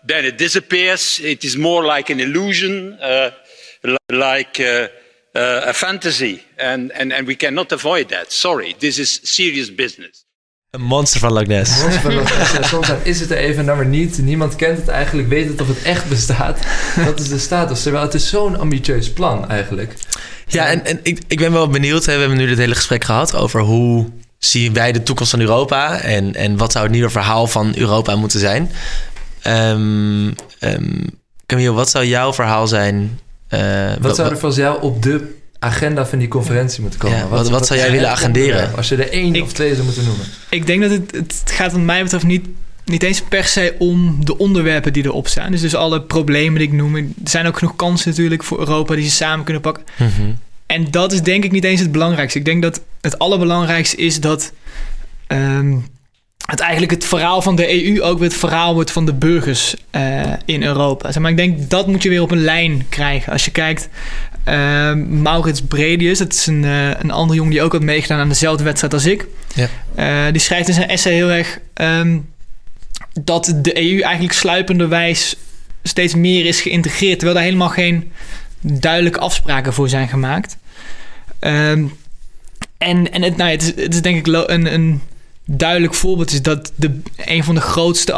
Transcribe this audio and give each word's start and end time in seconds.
then 0.06 0.24
it 0.24 0.38
disappears. 0.38 1.20
It 1.20 1.44
is 1.44 1.56
more 1.56 1.94
like 1.96 2.12
an 2.12 2.20
illusion, 2.20 2.98
like 4.08 4.60
a 5.34 5.72
fantasy, 5.72 6.42
and, 6.58 6.92
and, 6.92 7.12
and 7.12 7.26
we 7.26 7.36
cannot 7.36 7.72
avoid 7.72 8.08
that. 8.08 8.32
Sorry, 8.32 8.74
this 8.78 8.98
is 8.98 9.20
serious 9.22 9.74
business. 9.74 10.24
Een 10.70 10.80
monster 10.80 11.20
van 11.20 11.32
Loch 11.32 11.46
Ness. 11.46 11.82
Monster 11.82 12.00
van 12.00 12.14
Loch 12.14 12.38
Ness. 12.38 12.68
soms 12.68 12.88
is 13.02 13.20
het 13.20 13.30
er 13.30 13.36
even, 13.36 13.66
dan 13.66 13.76
maar 13.76 13.86
niet. 13.86 14.18
Niemand 14.18 14.56
kent 14.56 14.78
het 14.78 14.88
eigenlijk, 14.88 15.28
weet 15.28 15.48
het 15.48 15.60
of 15.60 15.68
het 15.68 15.82
echt 15.82 16.08
bestaat. 16.08 16.58
Dat 17.04 17.20
is 17.20 17.28
de 17.28 17.38
status. 17.38 17.82
Terwijl 17.82 18.04
het 18.04 18.14
is 18.14 18.28
zo'n 18.28 18.58
ambitieus 18.58 19.12
plan 19.12 19.48
eigenlijk. 19.48 19.94
Ja, 20.46 20.66
en, 20.66 20.84
en 20.84 21.00
ik, 21.02 21.18
ik 21.26 21.38
ben 21.38 21.52
wel 21.52 21.68
benieuwd. 21.68 22.04
Hè, 22.04 22.14
we 22.14 22.20
hebben 22.20 22.38
nu 22.38 22.46
dit 22.46 22.58
hele 22.58 22.74
gesprek 22.74 23.04
gehad 23.04 23.34
over 23.34 23.60
hoe 23.60 24.10
zien 24.38 24.72
wij 24.72 24.92
de 24.92 25.02
toekomst 25.02 25.30
van 25.30 25.40
Europa 25.40 26.00
en, 26.00 26.34
en 26.34 26.56
wat 26.56 26.72
zou 26.72 26.84
het 26.84 26.92
nieuwe 26.92 27.10
verhaal 27.10 27.46
van 27.46 27.72
Europa 27.76 28.16
moeten 28.16 28.40
zijn. 28.40 28.70
Um, 29.46 30.34
um, 30.60 31.06
Camille, 31.46 31.72
wat 31.72 31.90
zou 31.90 32.04
jouw 32.04 32.32
verhaal 32.32 32.66
zijn? 32.66 33.18
Uh, 33.50 33.92
wat 34.00 34.16
zou 34.16 34.30
er 34.30 34.38
voor 34.38 34.52
jou 34.52 34.82
op 34.82 35.02
de 35.02 35.38
agenda 35.58 36.06
van 36.06 36.18
die 36.18 36.28
conferentie 36.28 36.82
moet 36.82 36.96
komen. 36.96 37.28
wat, 37.28 37.48
wat, 37.48 37.66
zou 37.66 37.78
jij 37.78 37.90
willen 37.90 38.10
agenderen? 38.10 38.76
Als 38.76 38.88
je 38.88 38.96
er 38.96 39.10
één 39.10 39.42
of 39.42 39.52
twee 39.52 39.72
zou 39.72 39.84
moeten 39.84 40.04
noemen. 40.04 40.26
Ik 40.50 40.66
denk 40.66 40.82
dat 40.82 40.90
het, 40.90 41.10
het 41.12 41.42
gaat 41.44 41.72
wat 41.72 41.80
mij 41.80 42.02
betreft 42.02 42.24
niet, 42.24 42.46
niet 42.84 43.02
eens 43.02 43.22
per 43.22 43.44
se 43.44 43.74
om 43.78 44.24
de 44.24 44.38
onderwerpen 44.38 44.92
die 44.92 45.04
erop 45.04 45.28
staan. 45.28 45.50
Dus, 45.50 45.60
dus 45.60 45.74
alle 45.74 46.02
problemen 46.02 46.58
die 46.58 46.68
ik 46.68 46.74
noem. 46.74 46.96
Er 46.96 47.04
zijn 47.24 47.46
ook 47.46 47.58
genoeg 47.58 47.76
kansen 47.76 48.10
natuurlijk 48.10 48.44
voor 48.44 48.58
Europa 48.58 48.94
die 48.94 49.04
ze 49.04 49.10
samen 49.10 49.44
kunnen 49.44 49.62
pakken. 49.62 49.84
Mhm. 49.96 50.30
En 50.66 50.90
dat 50.90 51.12
is 51.12 51.22
denk 51.22 51.44
ik 51.44 51.52
niet 51.52 51.64
eens 51.64 51.80
het 51.80 51.92
belangrijkste. 51.92 52.38
Ik 52.38 52.44
denk 52.44 52.62
dat 52.62 52.80
het 53.00 53.18
allerbelangrijkste 53.18 53.96
is 53.96 54.20
dat... 54.20 54.52
Um, 55.28 55.84
het 56.50 56.60
eigenlijk 56.60 56.92
het 56.92 57.06
verhaal 57.06 57.42
van 57.42 57.56
de 57.56 57.84
EU 57.84 58.02
ook 58.02 58.18
weer 58.18 58.28
het 58.28 58.38
verhaal 58.38 58.74
wordt 58.74 58.90
van 58.90 59.06
de 59.06 59.12
burgers 59.12 59.74
uh, 59.96 60.22
in 60.44 60.62
Europa. 60.62 61.12
Zeg 61.12 61.22
maar 61.22 61.30
ik 61.30 61.36
denk 61.36 61.70
dat 61.70 61.86
moet 61.86 62.02
je 62.02 62.08
weer 62.08 62.22
op 62.22 62.30
een 62.30 62.42
lijn 62.42 62.86
krijgen. 62.88 63.32
Als 63.32 63.44
je 63.44 63.50
kijkt 63.50 63.88
uh, 64.48 64.92
Maurits 64.94 65.62
Bredius, 65.62 66.18
dat 66.18 66.32
is 66.32 66.46
een, 66.46 66.62
uh, 66.62 66.88
een 66.88 67.10
andere 67.10 67.38
jongen 67.38 67.52
die 67.52 67.62
ook 67.62 67.72
had 67.72 67.82
meegedaan 67.82 68.18
aan 68.18 68.28
dezelfde 68.28 68.64
wedstrijd 68.64 68.92
als 68.92 69.06
ik. 69.06 69.26
Ja. 69.54 70.30
Die 70.30 70.40
schrijft 70.40 70.68
in 70.68 70.74
zijn 70.74 70.88
essay 70.88 71.12
heel 71.12 71.30
erg 71.30 71.58
um, 71.74 72.28
dat 73.24 73.54
de 73.56 73.78
EU 73.78 74.00
eigenlijk 74.00 74.34
sluipenderwijs 74.34 75.36
steeds 75.82 76.14
meer 76.14 76.46
is 76.46 76.60
geïntegreerd, 76.60 77.18
terwijl 77.18 77.34
daar 77.34 77.44
helemaal 77.44 77.68
geen 77.68 78.12
duidelijke 78.60 79.18
afspraken 79.18 79.72
voor 79.72 79.88
zijn 79.88 80.08
gemaakt. 80.08 80.56
Um, 81.40 81.92
en 82.78 83.12
en 83.12 83.22
het, 83.22 83.36
nou, 83.36 83.50
het, 83.50 83.62
is, 83.62 83.84
het 83.84 83.94
is 83.94 84.02
denk 84.02 84.26
ik 84.26 84.26
een, 84.26 84.74
een 84.74 85.00
duidelijk 85.56 85.94
voorbeeld 85.94 86.32
is 86.32 86.42
dat 86.42 86.72
de, 86.74 87.00
een 87.16 87.44
van 87.44 87.54
de 87.54 87.60
grootste 87.60 88.12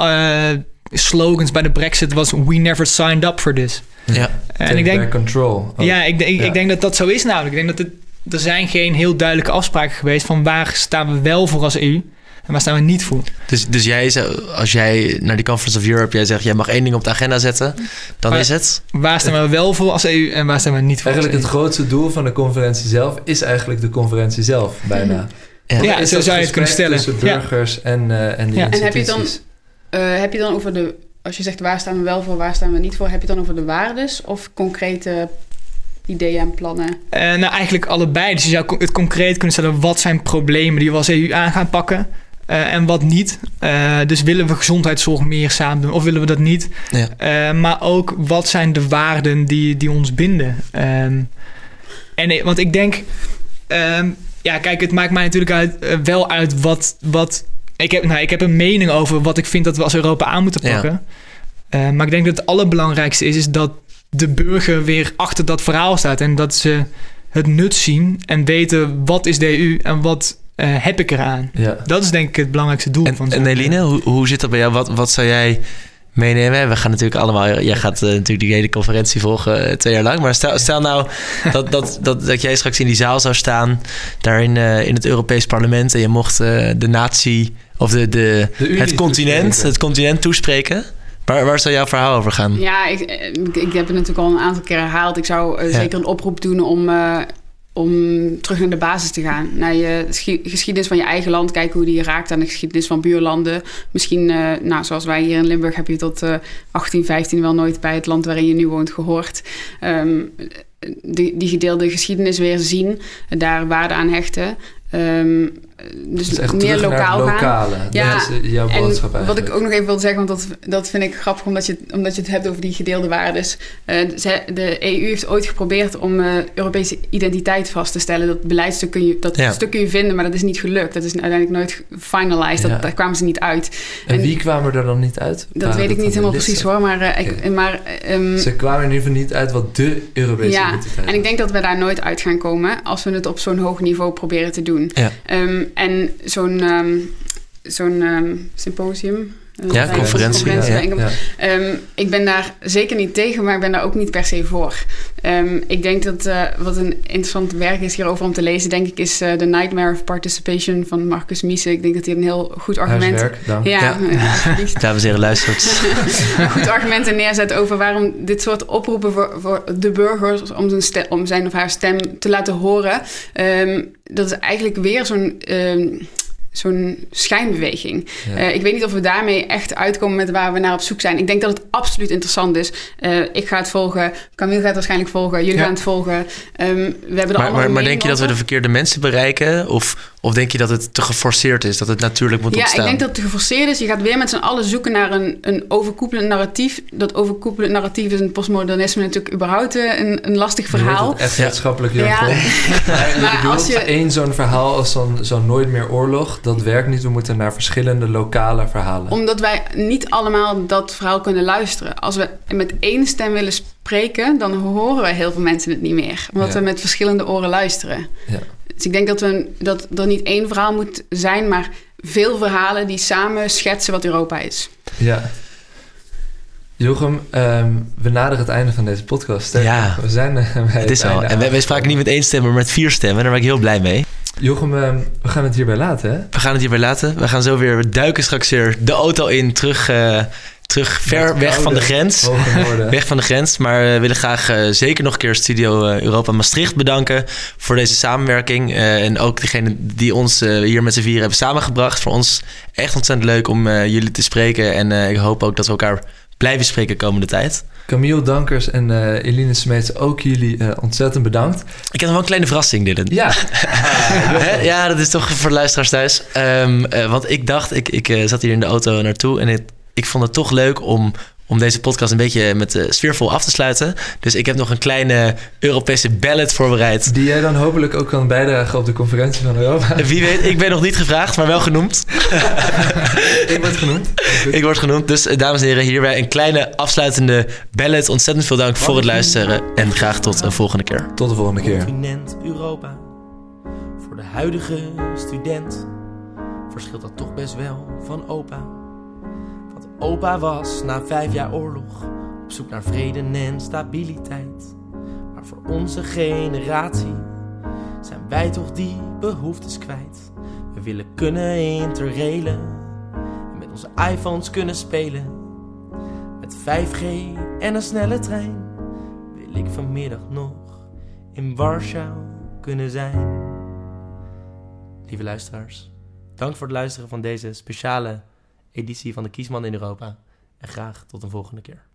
slogans 0.93 1.51
bij 1.51 1.62
de 1.62 1.70
Brexit 1.70 2.12
was: 2.12 2.30
We 2.30 2.55
never 2.55 2.87
signed 2.87 3.24
up 3.24 3.41
for 3.41 3.55
this. 3.55 3.83
Ja. 4.05 4.30
En 4.57 4.78
ik 4.78 4.85
denk, 4.85 5.11
control. 5.11 5.74
Ja, 5.78 6.05
ik, 6.05 6.20
ik, 6.20 6.41
ik, 6.41 6.53
denk 6.53 6.68
dat 6.68 6.80
dat 6.80 6.97
zo 6.97 7.07
is 7.07 7.24
namelijk. 7.24 7.57
Ik 7.57 7.66
denk 7.66 7.78
dat 7.78 7.87
het, 7.87 7.97
er 8.33 8.41
zijn 8.41 8.68
geen 8.68 8.95
heel 8.95 9.16
duidelijke 9.16 9.53
afspraken 9.53 9.97
geweest 9.97 10.26
van 10.26 10.43
waar 10.43 10.70
staan 10.74 11.12
we 11.12 11.20
wel 11.20 11.47
voor 11.47 11.62
als 11.62 11.76
EU 11.76 12.03
en 12.43 12.53
waar 12.53 12.61
staan 12.61 12.74
we 12.74 12.80
niet 12.80 13.05
voor. 13.05 13.22
Dus, 13.47 13.66
dus 13.66 13.85
jij, 13.85 14.12
als 14.55 14.72
jij 14.72 15.18
naar 15.22 15.37
die 15.37 15.45
Conference 15.45 15.78
of 15.78 15.87
Europe, 15.87 16.16
jij 16.16 16.24
zegt 16.24 16.43
jij 16.43 16.55
mag 16.55 16.68
één 16.68 16.85
ding 16.85 16.95
op 16.95 17.05
de 17.05 17.11
agenda 17.11 17.39
zetten, 17.39 17.74
dan 18.18 18.37
is 18.37 18.49
het? 18.49 18.83
Waar 18.91 19.20
staan 19.20 19.43
we 19.43 19.49
wel 19.49 19.74
voor 19.74 19.91
als 19.91 20.05
EU 20.05 20.30
en 20.30 20.47
waar 20.47 20.61
staan 20.61 20.74
we 20.74 20.80
niet 20.80 21.03
voor? 21.03 21.11
Eigenlijk 21.11 21.43
het 21.43 21.51
grootste 21.51 21.87
doel 21.87 22.11
van 22.11 22.24
de 22.24 22.33
conferentie 22.33 22.89
zelf 22.89 23.18
is 23.24 23.43
eigenlijk 23.43 23.80
de 23.80 23.89
conferentie 23.89 24.43
zelf, 24.43 24.76
bijna. 24.83 25.26
Ja, 25.67 25.83
ja 25.83 26.05
zo 26.05 26.21
zou 26.21 26.37
je 26.37 26.43
het 26.43 26.53
kunnen 26.53 26.71
stellen. 26.71 26.97
Tussen 26.97 27.19
burgers 27.19 27.75
ja. 27.75 27.83
en, 27.83 28.11
uh, 28.11 28.39
en 28.39 28.47
die 28.47 28.59
ja. 28.59 28.71
En 28.71 28.83
heb 28.83 28.95
je 28.95 29.05
dan, 29.05 29.21
uh, 29.21 30.21
heb 30.21 30.33
je 30.33 30.39
dan 30.39 30.55
over 30.55 30.73
de 30.73 30.95
als 31.23 31.37
je 31.37 31.43
zegt 31.43 31.61
waar 31.61 31.81
staan 31.81 31.97
we 31.99 32.03
wel 32.03 32.23
voor, 32.23 32.37
waar 32.37 32.55
staan 32.55 32.73
we 32.73 32.79
niet 32.79 32.97
voor, 32.97 33.09
heb 33.09 33.21
je 33.21 33.27
het 33.27 33.37
dan 33.37 33.41
over 33.41 33.55
de 33.55 33.65
waardes 33.65 34.23
of 34.25 34.51
concrete 34.55 35.29
ideeën 36.07 36.41
en 36.41 36.55
plannen? 36.55 36.89
Uh, 36.89 37.21
nou, 37.21 37.53
eigenlijk 37.53 37.87
allebei. 37.87 38.35
Dus 38.35 38.45
je 38.45 38.51
zou 38.51 38.77
het 38.79 38.93
concreet 38.93 39.33
kunnen 39.33 39.53
stellen, 39.53 39.81
wat 39.81 40.01
zijn 40.01 40.23
problemen 40.23 40.81
die 40.81 40.91
we 40.91 40.97
als 40.97 41.09
EU 41.09 41.33
aan 41.33 41.53
gaan 41.53 41.71
pakken? 41.71 42.09
Uh, 42.47 42.75
en 42.75 42.85
wat 42.85 43.03
niet. 43.03 43.39
Uh, 43.61 43.99
dus 44.07 44.23
willen 44.23 44.47
we 44.47 44.55
gezondheidszorg 44.55 45.21
meer 45.21 45.51
samen 45.51 45.83
doen 45.83 45.93
of 45.93 46.03
willen 46.03 46.21
we 46.21 46.27
dat 46.27 46.39
niet? 46.39 46.69
Ja. 47.19 47.53
maar 47.53 47.81
ook 47.81 48.15
wat 48.17 48.49
zijn 48.49 48.73
de 48.73 48.89
waarden 48.89 49.45
die, 49.45 49.77
die 49.77 49.91
ons 49.91 50.15
binden? 50.15 50.57
Um, 50.75 51.29
en, 52.15 52.45
want 52.45 52.59
ik 52.59 52.73
denk, 52.73 53.03
um, 53.69 54.17
ja, 54.43 54.59
kijk, 54.59 54.80
het 54.80 54.93
maakt 54.93 55.11
mij 55.11 55.22
natuurlijk 55.22 55.51
uit, 55.51 55.76
wel 56.03 56.30
uit 56.30 56.61
wat, 56.61 56.97
wat 57.01 57.45
ik 57.76 57.90
heb, 57.90 58.05
nou, 58.05 58.20
ik 58.20 58.30
heb 58.30 58.40
een 58.40 58.57
mening 58.57 58.90
over 58.90 59.22
wat 59.22 59.38
ik 59.38 59.47
vind 59.47 59.64
dat 59.64 59.76
we 59.76 59.82
als 59.82 59.95
Europa 59.95 60.24
aan 60.24 60.43
moeten 60.43 60.61
pakken. 60.61 61.03
Uh, 61.74 61.90
maar 61.90 62.07
ik 62.07 62.12
denk 62.12 62.24
dat 62.24 62.36
het 62.36 62.47
allerbelangrijkste 62.47 63.24
is, 63.24 63.36
is 63.36 63.49
dat 63.49 63.72
de 64.09 64.28
burger 64.28 64.84
weer 64.84 65.12
achter 65.16 65.45
dat 65.45 65.62
verhaal 65.62 65.97
staat. 65.97 66.20
En 66.20 66.34
dat 66.34 66.55
ze 66.55 66.84
het 67.28 67.47
nut 67.47 67.74
zien 67.74 68.20
en 68.26 68.45
weten 68.45 69.05
wat 69.05 69.26
is 69.26 69.38
de 69.38 69.59
EU 69.59 69.78
en 69.82 70.01
wat 70.01 70.38
uh, 70.57 70.66
heb 70.78 71.01
ik 71.01 71.11
eraan. 71.11 71.51
Ja. 71.55 71.76
Dat 71.86 72.03
is 72.03 72.11
denk 72.11 72.28
ik 72.28 72.36
het 72.36 72.51
belangrijkste 72.51 72.90
doel 72.90 73.07
en, 73.07 73.16
van 73.16 73.32
En 73.32 73.47
Eline, 73.47 73.80
hoe, 73.80 74.03
hoe 74.03 74.28
zit 74.28 74.40
dat 74.40 74.51
bij 74.51 74.59
jou? 74.59 74.72
Wat, 74.72 74.88
wat 74.88 75.11
zou 75.11 75.26
jij 75.26 75.61
meenemen. 76.13 76.69
We 76.69 76.77
gaan 76.77 76.91
natuurlijk 76.91 77.21
allemaal, 77.21 77.61
jij 77.61 77.77
gaat 77.77 78.03
uh, 78.03 78.09
natuurlijk 78.09 78.41
die 78.41 78.53
hele 78.53 78.69
conferentie 78.69 79.21
volgen 79.21 79.69
uh, 79.69 79.73
twee 79.73 79.93
jaar 79.93 80.03
lang. 80.03 80.21
Maar 80.21 80.35
stel, 80.35 80.59
stel 80.59 80.81
nou 80.81 81.07
dat, 81.53 81.71
dat, 81.71 81.99
dat, 82.03 82.27
dat 82.27 82.41
jij 82.41 82.57
straks 82.57 82.81
in 82.81 82.87
die 82.87 82.95
zaal 82.95 83.21
zou 83.21 83.35
staan, 83.35 83.81
daar 84.21 84.43
in, 84.43 84.57
uh, 84.57 84.87
in 84.87 84.95
het 84.95 85.05
Europees 85.05 85.47
Parlement, 85.47 85.95
en 85.95 86.01
je 86.01 86.09
mocht 86.09 86.37
de 86.77 86.89
natie 86.89 87.55
of 87.77 87.91
de, 87.91 88.09
de, 88.09 88.49
het 88.57 88.95
continent, 88.95 89.63
het 89.63 89.79
continent 89.79 90.23
toespreken. 90.23 90.85
Waar, 91.25 91.45
waar 91.45 91.59
zou 91.59 91.75
jouw 91.75 91.87
verhaal 91.87 92.17
over 92.17 92.33
gaan? 92.33 92.59
Ja, 92.59 92.87
ik, 92.87 93.01
ik, 93.53 93.73
heb 93.73 93.87
het 93.87 93.93
natuurlijk 93.93 94.19
al 94.19 94.31
een 94.31 94.39
aantal 94.39 94.63
keer 94.63 94.79
herhaald. 94.79 95.17
Ik 95.17 95.25
zou 95.25 95.65
ja. 95.65 95.71
zeker 95.71 95.99
een 95.99 96.05
oproep 96.05 96.41
doen 96.41 96.61
om 96.61 96.89
om 97.73 98.41
terug 98.41 98.59
naar 98.59 98.70
de 98.70 98.77
basis 98.77 99.11
te 99.11 99.23
gaan. 99.23 99.49
Naar 99.55 99.75
je 99.75 100.07
geschiedenis 100.43 100.89
van 100.89 100.97
je 100.97 101.03
eigen 101.03 101.31
land. 101.31 101.51
Kijken 101.51 101.77
hoe 101.77 101.85
die 101.85 102.03
raakt 102.03 102.31
aan 102.31 102.41
de 102.41 102.47
geschiedenis 102.47 102.87
van 102.87 103.01
buurlanden. 103.01 103.62
Misschien, 103.91 104.29
uh, 104.29 104.53
nou, 104.62 104.85
zoals 104.85 105.05
wij 105.05 105.23
hier 105.23 105.39
in 105.39 105.47
Limburg... 105.47 105.75
heb 105.75 105.89
je 105.89 105.97
tot 105.97 106.23
uh, 106.23 106.35
18, 106.70 107.05
15 107.05 107.41
wel 107.41 107.55
nooit 107.55 107.81
bij 107.81 107.95
het 107.95 108.07
land 108.07 108.25
waarin 108.25 108.47
je 108.47 108.55
nu 108.55 108.68
woont 108.68 108.91
gehoord. 108.91 109.43
Um, 109.85 110.33
die, 111.03 111.37
die 111.37 111.49
gedeelde 111.49 111.91
geschiedenis 111.91 112.39
weer 112.39 112.59
zien. 112.59 113.01
Daar 113.29 113.66
waarde 113.66 113.95
aan 113.95 114.09
hechten. 114.09 114.57
Um, 114.95 115.53
dus, 116.07 116.28
dus 116.28 116.53
meer 116.53 116.80
lokaal 116.80 117.18
lokale, 117.18 117.74
gaan. 117.74 117.89
Ja, 117.91 118.20
jouw 118.43 118.68
boodschap 118.68 119.14
en 119.14 119.26
wat 119.26 119.39
ik 119.39 119.51
ook 119.51 119.62
nog 119.62 119.70
even 119.70 119.87
wil 119.87 119.99
zeggen, 119.99 120.26
want 120.26 120.28
dat, 120.28 120.59
dat 120.68 120.89
vind 120.89 121.03
ik 121.03 121.14
grappig 121.14 121.47
omdat 121.47 121.66
je, 121.66 121.78
omdat 121.95 122.14
je 122.14 122.20
het 122.20 122.30
hebt 122.30 122.49
over 122.49 122.61
die 122.61 122.72
gedeelde 122.72 123.09
waarden. 123.09 123.45
Uh, 123.87 124.09
de 124.55 124.76
EU 124.80 125.07
heeft 125.07 125.26
ooit 125.26 125.47
geprobeerd 125.47 125.97
om 125.97 126.20
uh, 126.20 126.26
Europese 126.55 126.99
identiteit 127.11 127.70
vast 127.70 127.93
te 127.93 127.99
stellen. 127.99 128.26
Dat 128.26 128.43
beleidstuk 128.43 128.91
kun 128.91 129.07
je, 129.07 129.16
dat 129.20 129.41
stuk 129.53 129.70
kun 129.70 129.80
je 129.80 129.89
vinden, 129.89 130.14
maar 130.14 130.24
dat 130.24 130.35
is 130.35 130.43
niet 130.43 130.61
gelukt. 130.61 130.95
Dat 130.95 131.05
is 131.05 131.12
uiteindelijk 131.12 131.51
nooit 131.51 131.83
finalized. 131.99 132.70
Dat, 132.70 132.83
Daar 132.83 132.93
kwamen 132.93 133.16
ze 133.16 133.24
niet 133.24 133.39
uit. 133.39 133.70
En, 134.07 134.20
wie 134.20 134.37
kwamen 134.37 134.74
er 134.74 134.85
dan 134.85 134.99
niet 134.99 135.18
uit? 135.18 135.47
Dat 135.53 135.74
weet 135.74 135.91
ik 135.91 135.97
niet 135.97 136.09
helemaal 136.09 136.30
precies 136.30 136.61
hoor, 136.61 136.80
maar, 136.80 137.20
ik, 137.20 137.51
maar 137.51 137.80
um, 138.11 138.39
ze 138.39 138.53
kwamen 138.53 138.85
in 138.85 138.91
ieder 138.91 139.03
geval 139.03 139.20
niet 139.20 139.35
uit 139.35 139.53
wat 139.53 139.76
de 139.76 140.03
Europese 140.12 140.51
ja, 140.51 140.68
identiteit 140.68 141.07
en 141.07 141.14
ik 141.14 141.22
denk 141.22 141.39
dat 141.39 141.51
we 141.51 141.61
daar 141.61 141.78
nooit 141.78 142.01
uit 142.01 142.20
gaan 142.20 142.39
komen 142.39 142.83
als 142.83 143.05
we 143.05 143.11
het 143.11 143.26
op 143.26 143.39
zo'n 143.39 143.59
hoog 143.59 143.80
niveau 143.80 144.12
proberen 144.12 144.53
te 144.53 144.62
doen. 144.62 144.91
Ja. 144.95 145.11
Um, 145.30 145.70
en 145.75 146.11
zo'n 146.25 146.62
um, 146.62 146.93
zo'n 147.62 148.03
um, 148.03 148.29
symposium, 148.55 149.33
ja, 149.71 149.89
conferentie. 149.89 150.45
conferentie 150.45 150.97
ja, 150.97 151.11
ja. 151.39 151.55
Um, 151.55 151.81
ik 151.95 152.11
ben 152.11 152.25
daar 152.25 152.55
zeker 152.61 152.97
niet 152.97 153.15
tegen, 153.15 153.45
maar 153.45 153.55
ik 153.55 153.61
ben 153.61 153.73
daar 153.73 153.83
ook 153.83 153.95
niet 153.95 154.11
per 154.11 154.25
se 154.25 154.45
voor. 154.45 154.75
Um, 155.23 155.63
ik 155.67 155.83
denk 155.83 156.03
dat 156.03 156.27
uh, 156.27 156.43
wat 156.59 156.77
een 156.77 156.97
interessant 157.03 157.53
werk 157.53 157.81
is 157.81 157.95
hierover 157.95 158.25
om 158.25 158.33
te 158.33 158.43
lezen, 158.43 158.71
denk 158.71 158.87
ik, 158.87 158.99
is 158.99 159.23
uh, 159.23 159.33
The 159.33 159.45
Nightmare 159.45 159.93
of 159.93 160.05
Participation 160.05 160.85
van 160.89 161.07
Marcus 161.07 161.43
Miese. 161.43 161.71
Ik 161.71 161.83
denk 161.83 161.95
dat 161.95 162.07
hij 162.07 162.15
een 162.15 162.23
heel 162.23 162.55
goed 162.59 162.79
argument... 162.79 163.21
Huiswerk, 163.21 163.39
ja, 163.47 163.61
ja. 163.63 163.97
Dames 164.81 165.03
en 165.03 165.07
heren, 165.07 165.21
luistert. 165.21 165.63
goed 166.55 166.69
argumenten 166.69 167.17
neerzet 167.17 167.53
over 167.53 167.77
waarom 167.77 168.13
dit 168.17 168.43
soort 168.43 168.65
oproepen 168.65 169.13
voor, 169.13 169.33
voor 169.39 169.65
de 169.79 169.91
burgers 169.91 170.53
om 170.53 170.69
zijn, 170.69 170.83
stem, 170.83 171.05
om 171.09 171.27
zijn 171.27 171.47
of 171.47 171.53
haar 171.53 171.71
stem 171.71 172.19
te 172.19 172.29
laten 172.29 172.55
horen, 172.55 173.03
um, 173.35 173.93
dat 174.05 174.27
is 174.27 174.33
eigenlijk 174.33 174.77
weer 174.77 175.07
zo'n 175.07 175.43
zo'n 176.53 177.07
schijnbeweging. 177.11 178.09
Uh, 178.29 178.55
ik 178.55 178.63
weet 178.63 178.73
niet 178.73 178.85
of 178.85 178.93
we 178.93 179.01
daarmee 179.01 179.47
echt 179.47 179.75
uitkomen 179.75 180.17
met 180.17 180.31
waar 180.31 180.53
we 180.53 180.59
naar 180.59 180.73
op 180.73 180.81
zoek 180.81 181.01
zijn. 181.01 181.19
Ik 181.19 181.27
denk 181.27 181.41
dat 181.41 181.51
het 181.51 181.67
absoluut 181.71 182.11
interessant 182.11 182.57
is. 182.57 182.73
Uh, 183.01 183.21
ik 183.33 183.49
ga 183.49 183.57
het 183.57 183.69
volgen. 183.69 184.13
Camille 184.35 184.59
gaat 184.59 184.67
het 184.67 184.75
waarschijnlijk 184.75 185.11
volgen. 185.11 185.45
Jullie 185.45 185.61
gaan 185.61 185.71
het 185.71 185.83
volgen. 185.83 186.27
Um, 186.61 186.97
we 187.09 187.19
hebben 187.19 187.37
maar, 187.37 187.53
maar, 187.53 187.71
maar 187.71 187.85
denk 187.85 188.03
je 188.03 188.09
dat 188.09 188.21
we 188.21 188.27
de 188.27 188.37
verkeerde 188.37 188.69
mensen 188.69 189.01
bereiken? 189.01 189.69
Of 189.69 190.13
of 190.25 190.35
denk 190.35 190.53
je 190.53 190.59
dat 190.59 190.69
het 190.69 190.95
te 190.95 191.03
geforceerd 191.03 191.65
is, 191.65 191.79
dat 191.79 191.89
het 191.89 192.01
natuurlijk 192.01 192.43
moet 192.43 192.55
ja, 192.55 192.61
ontstaan? 192.61 192.85
Ja, 192.85 192.91
ik 192.91 192.99
denk 192.99 193.09
dat 193.09 193.17
het 193.17 193.27
te 193.27 193.31
geforceerd 193.33 193.69
is. 193.69 193.79
Je 193.79 193.87
gaat 193.87 194.03
weer 194.03 194.19
met 194.19 194.31
z'n 194.31 194.37
allen 194.37 194.65
zoeken 194.65 194.93
naar 194.93 195.13
een, 195.13 195.39
een 195.41 195.65
overkoepelend 195.69 196.29
narratief. 196.29 196.83
Dat 196.93 197.15
overkoepelend 197.15 197.73
narratief 197.73 198.13
is 198.13 198.19
in 198.19 198.25
het 198.25 198.33
postmodernisme 198.33 199.03
natuurlijk 199.03 199.35
überhaupt 199.35 199.77
eh, 199.77 199.99
een, 199.99 200.27
een 200.27 200.37
lastig 200.37 200.67
verhaal. 200.67 201.17
echt 201.17 201.37
wetenschappelijk 201.37 201.95
jargon. 201.95 202.29
Ja. 202.29 203.21
maar 203.23 203.47
als 203.51 203.67
je 203.67 203.79
één 203.79 204.11
zo'n 204.11 204.35
verhaal 204.35 204.77
als 204.77 204.93
zo'n 204.93 205.19
zo 205.23 205.41
nooit 205.41 205.69
meer 205.69 205.91
oorlog, 205.91 206.41
dat 206.43 206.62
werkt 206.62 206.88
niet. 206.88 207.03
We 207.03 207.09
moeten 207.09 207.36
naar 207.36 207.53
verschillende 207.53 208.09
lokale 208.09 208.68
verhalen. 208.68 209.12
Omdat 209.12 209.40
wij 209.40 209.62
niet 209.74 210.11
allemaal 210.11 210.66
dat 210.66 210.95
verhaal 210.95 211.20
kunnen 211.20 211.45
luisteren. 211.45 211.99
Als 211.99 212.16
we 212.16 212.28
met 212.55 212.72
één 212.80 213.07
stem 213.07 213.32
willen 213.32 213.53
spreken, 213.53 214.38
dan 214.38 214.55
horen 214.55 215.03
we 215.03 215.09
heel 215.09 215.32
veel 215.32 215.40
mensen 215.40 215.70
het 215.72 215.82
niet 215.82 215.95
meer. 215.95 216.28
Omdat 216.32 216.55
we 216.55 216.61
met 216.61 216.80
verschillende 216.80 217.26
oren 217.26 217.49
luisteren. 217.49 218.07
Ja. 218.26 218.38
Dus 218.74 218.84
ik 218.84 218.93
denk 218.93 219.07
dat, 219.07 219.20
we, 219.20 219.51
dat 219.59 219.86
er 219.95 220.07
niet 220.07 220.22
één 220.22 220.49
verhaal 220.49 220.72
moet 220.72 221.03
zijn, 221.09 221.49
maar 221.49 221.70
veel 221.97 222.38
verhalen 222.38 222.86
die 222.86 222.99
samen 222.99 223.51
schetsen 223.51 223.93
wat 223.93 224.05
Europa 224.05 224.38
is. 224.38 224.70
Ja. 224.97 225.30
Jochem, 226.76 227.20
um, 227.30 227.93
we 228.03 228.11
naderen 228.11 228.38
het 228.38 228.49
einde 228.49 228.72
van 228.72 228.84
deze 228.84 229.05
podcast. 229.05 229.59
Ja, 229.59 229.97
we 230.01 230.09
zijn 230.09 230.36
uh, 230.36 230.55
bij 230.55 230.80
het 230.80 230.90
is 230.90 231.05
al. 231.05 231.24
En 231.24 231.38
wij, 231.38 231.61
spraken 231.61 231.88
niet 231.88 231.97
met 231.97 232.07
één 232.07 232.22
stem, 232.22 232.43
maar 232.43 232.53
met 232.53 232.70
vier 232.70 232.90
stemmen. 232.90 233.22
Daar 233.22 233.32
ben 233.32 233.40
ik 233.40 233.47
heel 233.47 233.59
blij 233.59 233.80
mee. 233.80 234.05
Jochem, 234.43 234.74
um, 234.74 235.05
we 235.22 235.28
gaan 235.28 235.45
het 235.45 235.55
hierbij 235.55 235.76
laten, 235.76 236.11
hè? 236.11 236.18
We 236.30 236.40
gaan 236.40 236.53
het 236.53 236.61
hierbij 236.61 236.78
laten. 236.78 237.18
We 237.18 237.28
gaan 237.28 237.43
zo 237.43 237.57
weer 237.57 237.76
we 237.76 237.88
duiken 237.88 238.22
straks 238.22 238.51
weer 238.51 238.76
de 238.80 238.93
auto 238.93 239.26
in, 239.26 239.53
terug 239.53 239.90
uh, 239.90 240.22
terug 240.66 241.01
ver 241.01 241.38
weg 241.38 241.62
van 241.62 241.74
de 241.74 241.80
grens. 241.80 242.28
weg 242.90 243.07
van 243.07 243.16
de 243.16 243.22
grens. 243.22 243.57
Maar 243.59 243.82
we 243.82 243.99
willen 244.01 244.16
graag 244.16 244.51
uh, 244.51 244.68
zeker 244.70 245.05
nog 245.05 245.12
een 245.12 245.18
keer 245.18 245.34
Studio 245.34 245.88
Europa 245.88 246.32
Maastricht 246.32 246.76
bedanken 246.76 247.24
voor 247.57 247.76
deze 247.76 247.95
samenwerking. 247.95 248.70
Uh, 248.70 249.05
en 249.05 249.18
ook 249.18 249.40
degene 249.40 249.74
die 249.78 250.14
ons 250.14 250.40
hier 250.40 250.82
met 250.82 250.95
z'n 250.95 251.01
vier 251.01 251.18
hebben 251.18 251.36
samengebracht. 251.36 252.01
Voor 252.01 252.12
ons 252.12 252.43
echt 252.72 252.95
ontzettend 252.97 253.28
leuk 253.28 253.49
om 253.49 253.68
jullie 253.68 254.11
te 254.11 254.22
spreken. 254.22 254.74
En 254.74 255.11
ik 255.11 255.16
hoop 255.16 255.43
ook 255.43 255.57
dat 255.57 255.64
we 255.64 255.70
elkaar 255.70 256.03
blijven 256.43 256.64
spreken 256.64 256.99
de 256.99 257.05
komende 257.05 257.26
tijd. 257.26 257.64
Camille 257.86 258.22
Dankers 258.22 258.70
en 258.70 258.88
uh, 258.88 259.24
Eline 259.24 259.55
Smeets, 259.55 259.95
ook 259.95 260.20
jullie 260.20 260.57
uh, 260.57 260.70
ontzettend 260.80 261.22
bedankt. 261.22 261.61
Ik 261.90 262.01
heb 262.01 262.01
nog 262.01 262.11
wel 262.11 262.18
een 262.18 262.24
kleine 262.24 262.47
verrassing, 262.47 262.84
Dylan. 262.84 263.07
Ja. 263.09 263.32
ja, 264.70 264.88
dat 264.88 264.99
is 264.99 265.09
toch 265.09 265.30
voor 265.32 265.49
de 265.49 265.57
luisteraars 265.57 265.88
thuis. 265.88 266.22
Um, 266.36 266.84
uh, 266.95 267.11
want 267.11 267.30
ik 267.30 267.47
dacht, 267.47 267.74
ik, 267.74 267.88
ik 267.88 268.28
zat 268.28 268.43
hier 268.43 268.53
in 268.53 268.61
de 268.61 268.66
auto 268.66 269.03
naartoe 269.03 269.40
en 269.40 269.49
het 269.49 269.62
ik 269.95 270.07
vond 270.07 270.24
het 270.24 270.32
toch 270.32 270.51
leuk 270.51 270.82
om, 270.82 271.12
om 271.53 271.59
deze 271.59 271.81
podcast 271.81 272.13
een 272.13 272.19
beetje 272.19 272.55
met 272.55 272.75
uh, 272.75 272.85
sfeervol 272.89 273.33
af 273.33 273.45
te 273.45 273.51
sluiten. 273.51 273.95
Dus 274.21 274.35
ik 274.35 274.47
heb 274.47 274.57
nog 274.57 274.71
een 274.71 274.79
kleine 274.79 275.35
Europese 275.59 276.11
ballad 276.11 276.53
voorbereid. 276.53 277.15
Die 277.15 277.25
jij 277.25 277.41
dan 277.41 277.55
hopelijk 277.55 277.95
ook 277.95 278.09
kan 278.09 278.27
bijdragen 278.27 278.79
op 278.79 278.85
de 278.85 278.93
conferentie 278.93 279.45
van 279.45 279.57
Europa. 279.57 279.97
Wie 280.05 280.21
weet, 280.21 280.45
ik 280.45 280.59
ben 280.59 280.71
nog 280.71 280.83
niet 280.83 280.97
gevraagd, 280.97 281.37
maar 281.37 281.47
wel 281.47 281.61
genoemd. 281.61 282.05
ik 283.55 283.59
word 283.61 283.77
genoemd. 283.77 284.09
Ik 284.51 284.63
word 284.63 284.79
genoemd. 284.79 285.09
Dus 285.09 285.27
eh, 285.27 285.37
dames 285.39 285.61
en 285.61 285.67
heren, 285.67 285.83
hierbij 285.83 286.19
een 286.19 286.29
kleine 286.29 286.77
afsluitende 286.77 287.47
ballad. 287.71 288.09
Ontzettend 288.09 288.47
veel 288.47 288.57
dank 288.57 288.77
voor 288.77 288.97
het 288.97 289.05
luisteren. 289.05 289.63
En 289.75 289.93
graag 289.93 290.21
tot 290.21 290.43
een 290.43 290.53
volgende 290.53 290.85
keer. 290.85 291.07
Tot 291.15 291.29
de 291.29 291.35
volgende 291.35 291.61
keer. 291.61 291.79
Continent 291.79 292.37
Europa. 292.45 292.97
Voor 294.07 294.17
de 294.17 294.25
huidige 294.33 294.79
student 295.17 295.87
verschilt 296.71 297.03
dat 297.03 297.17
toch 297.17 297.35
best 297.35 297.57
wel 297.57 297.87
van 298.07 298.29
opa. 298.29 298.82
Opa 300.03 300.39
was 300.39 300.83
na 300.83 301.03
vijf 301.03 301.33
jaar 301.33 301.53
oorlog 301.53 302.05
op 302.43 302.51
zoek 302.51 302.71
naar 302.71 302.83
vrede 302.83 303.21
en 303.21 303.61
stabiliteit. 303.61 304.77
Maar 305.35 305.45
voor 305.45 305.63
onze 305.69 306.03
generatie 306.03 307.15
zijn 308.01 308.29
wij 308.29 308.51
toch 308.51 308.73
die 308.73 308.97
behoeftes 309.21 309.79
kwijt. 309.79 310.33
We 310.75 310.83
willen 310.83 311.15
kunnen 311.15 311.57
interrailen 311.57 312.61
en 313.53 313.59
met 313.59 313.71
onze 313.71 313.89
iPhones 314.11 314.51
kunnen 314.51 314.75
spelen. 314.75 315.27
Met 316.41 316.57
5G 316.57 317.03
en 317.59 317.75
een 317.75 317.83
snelle 317.83 318.19
trein 318.19 318.65
wil 319.35 319.55
ik 319.55 319.71
vanmiddag 319.71 320.31
nog 320.31 320.87
in 321.33 321.57
Warschau 321.57 322.13
kunnen 322.61 322.91
zijn. 322.91 323.41
Lieve 325.07 325.23
luisteraars, 325.23 325.93
dank 326.35 326.57
voor 326.57 326.67
het 326.67 326.77
luisteren 326.77 327.09
van 327.09 327.21
deze 327.21 327.53
speciale 327.53 328.23
editie 328.73 329.12
van 329.12 329.23
de 329.23 329.31
Kiesman 329.31 329.64
in 329.64 329.73
Europa. 329.73 330.18
En 330.57 330.68
graag 330.68 331.05
tot 331.07 331.23
een 331.23 331.31
volgende 331.31 331.61
keer. 331.61 331.87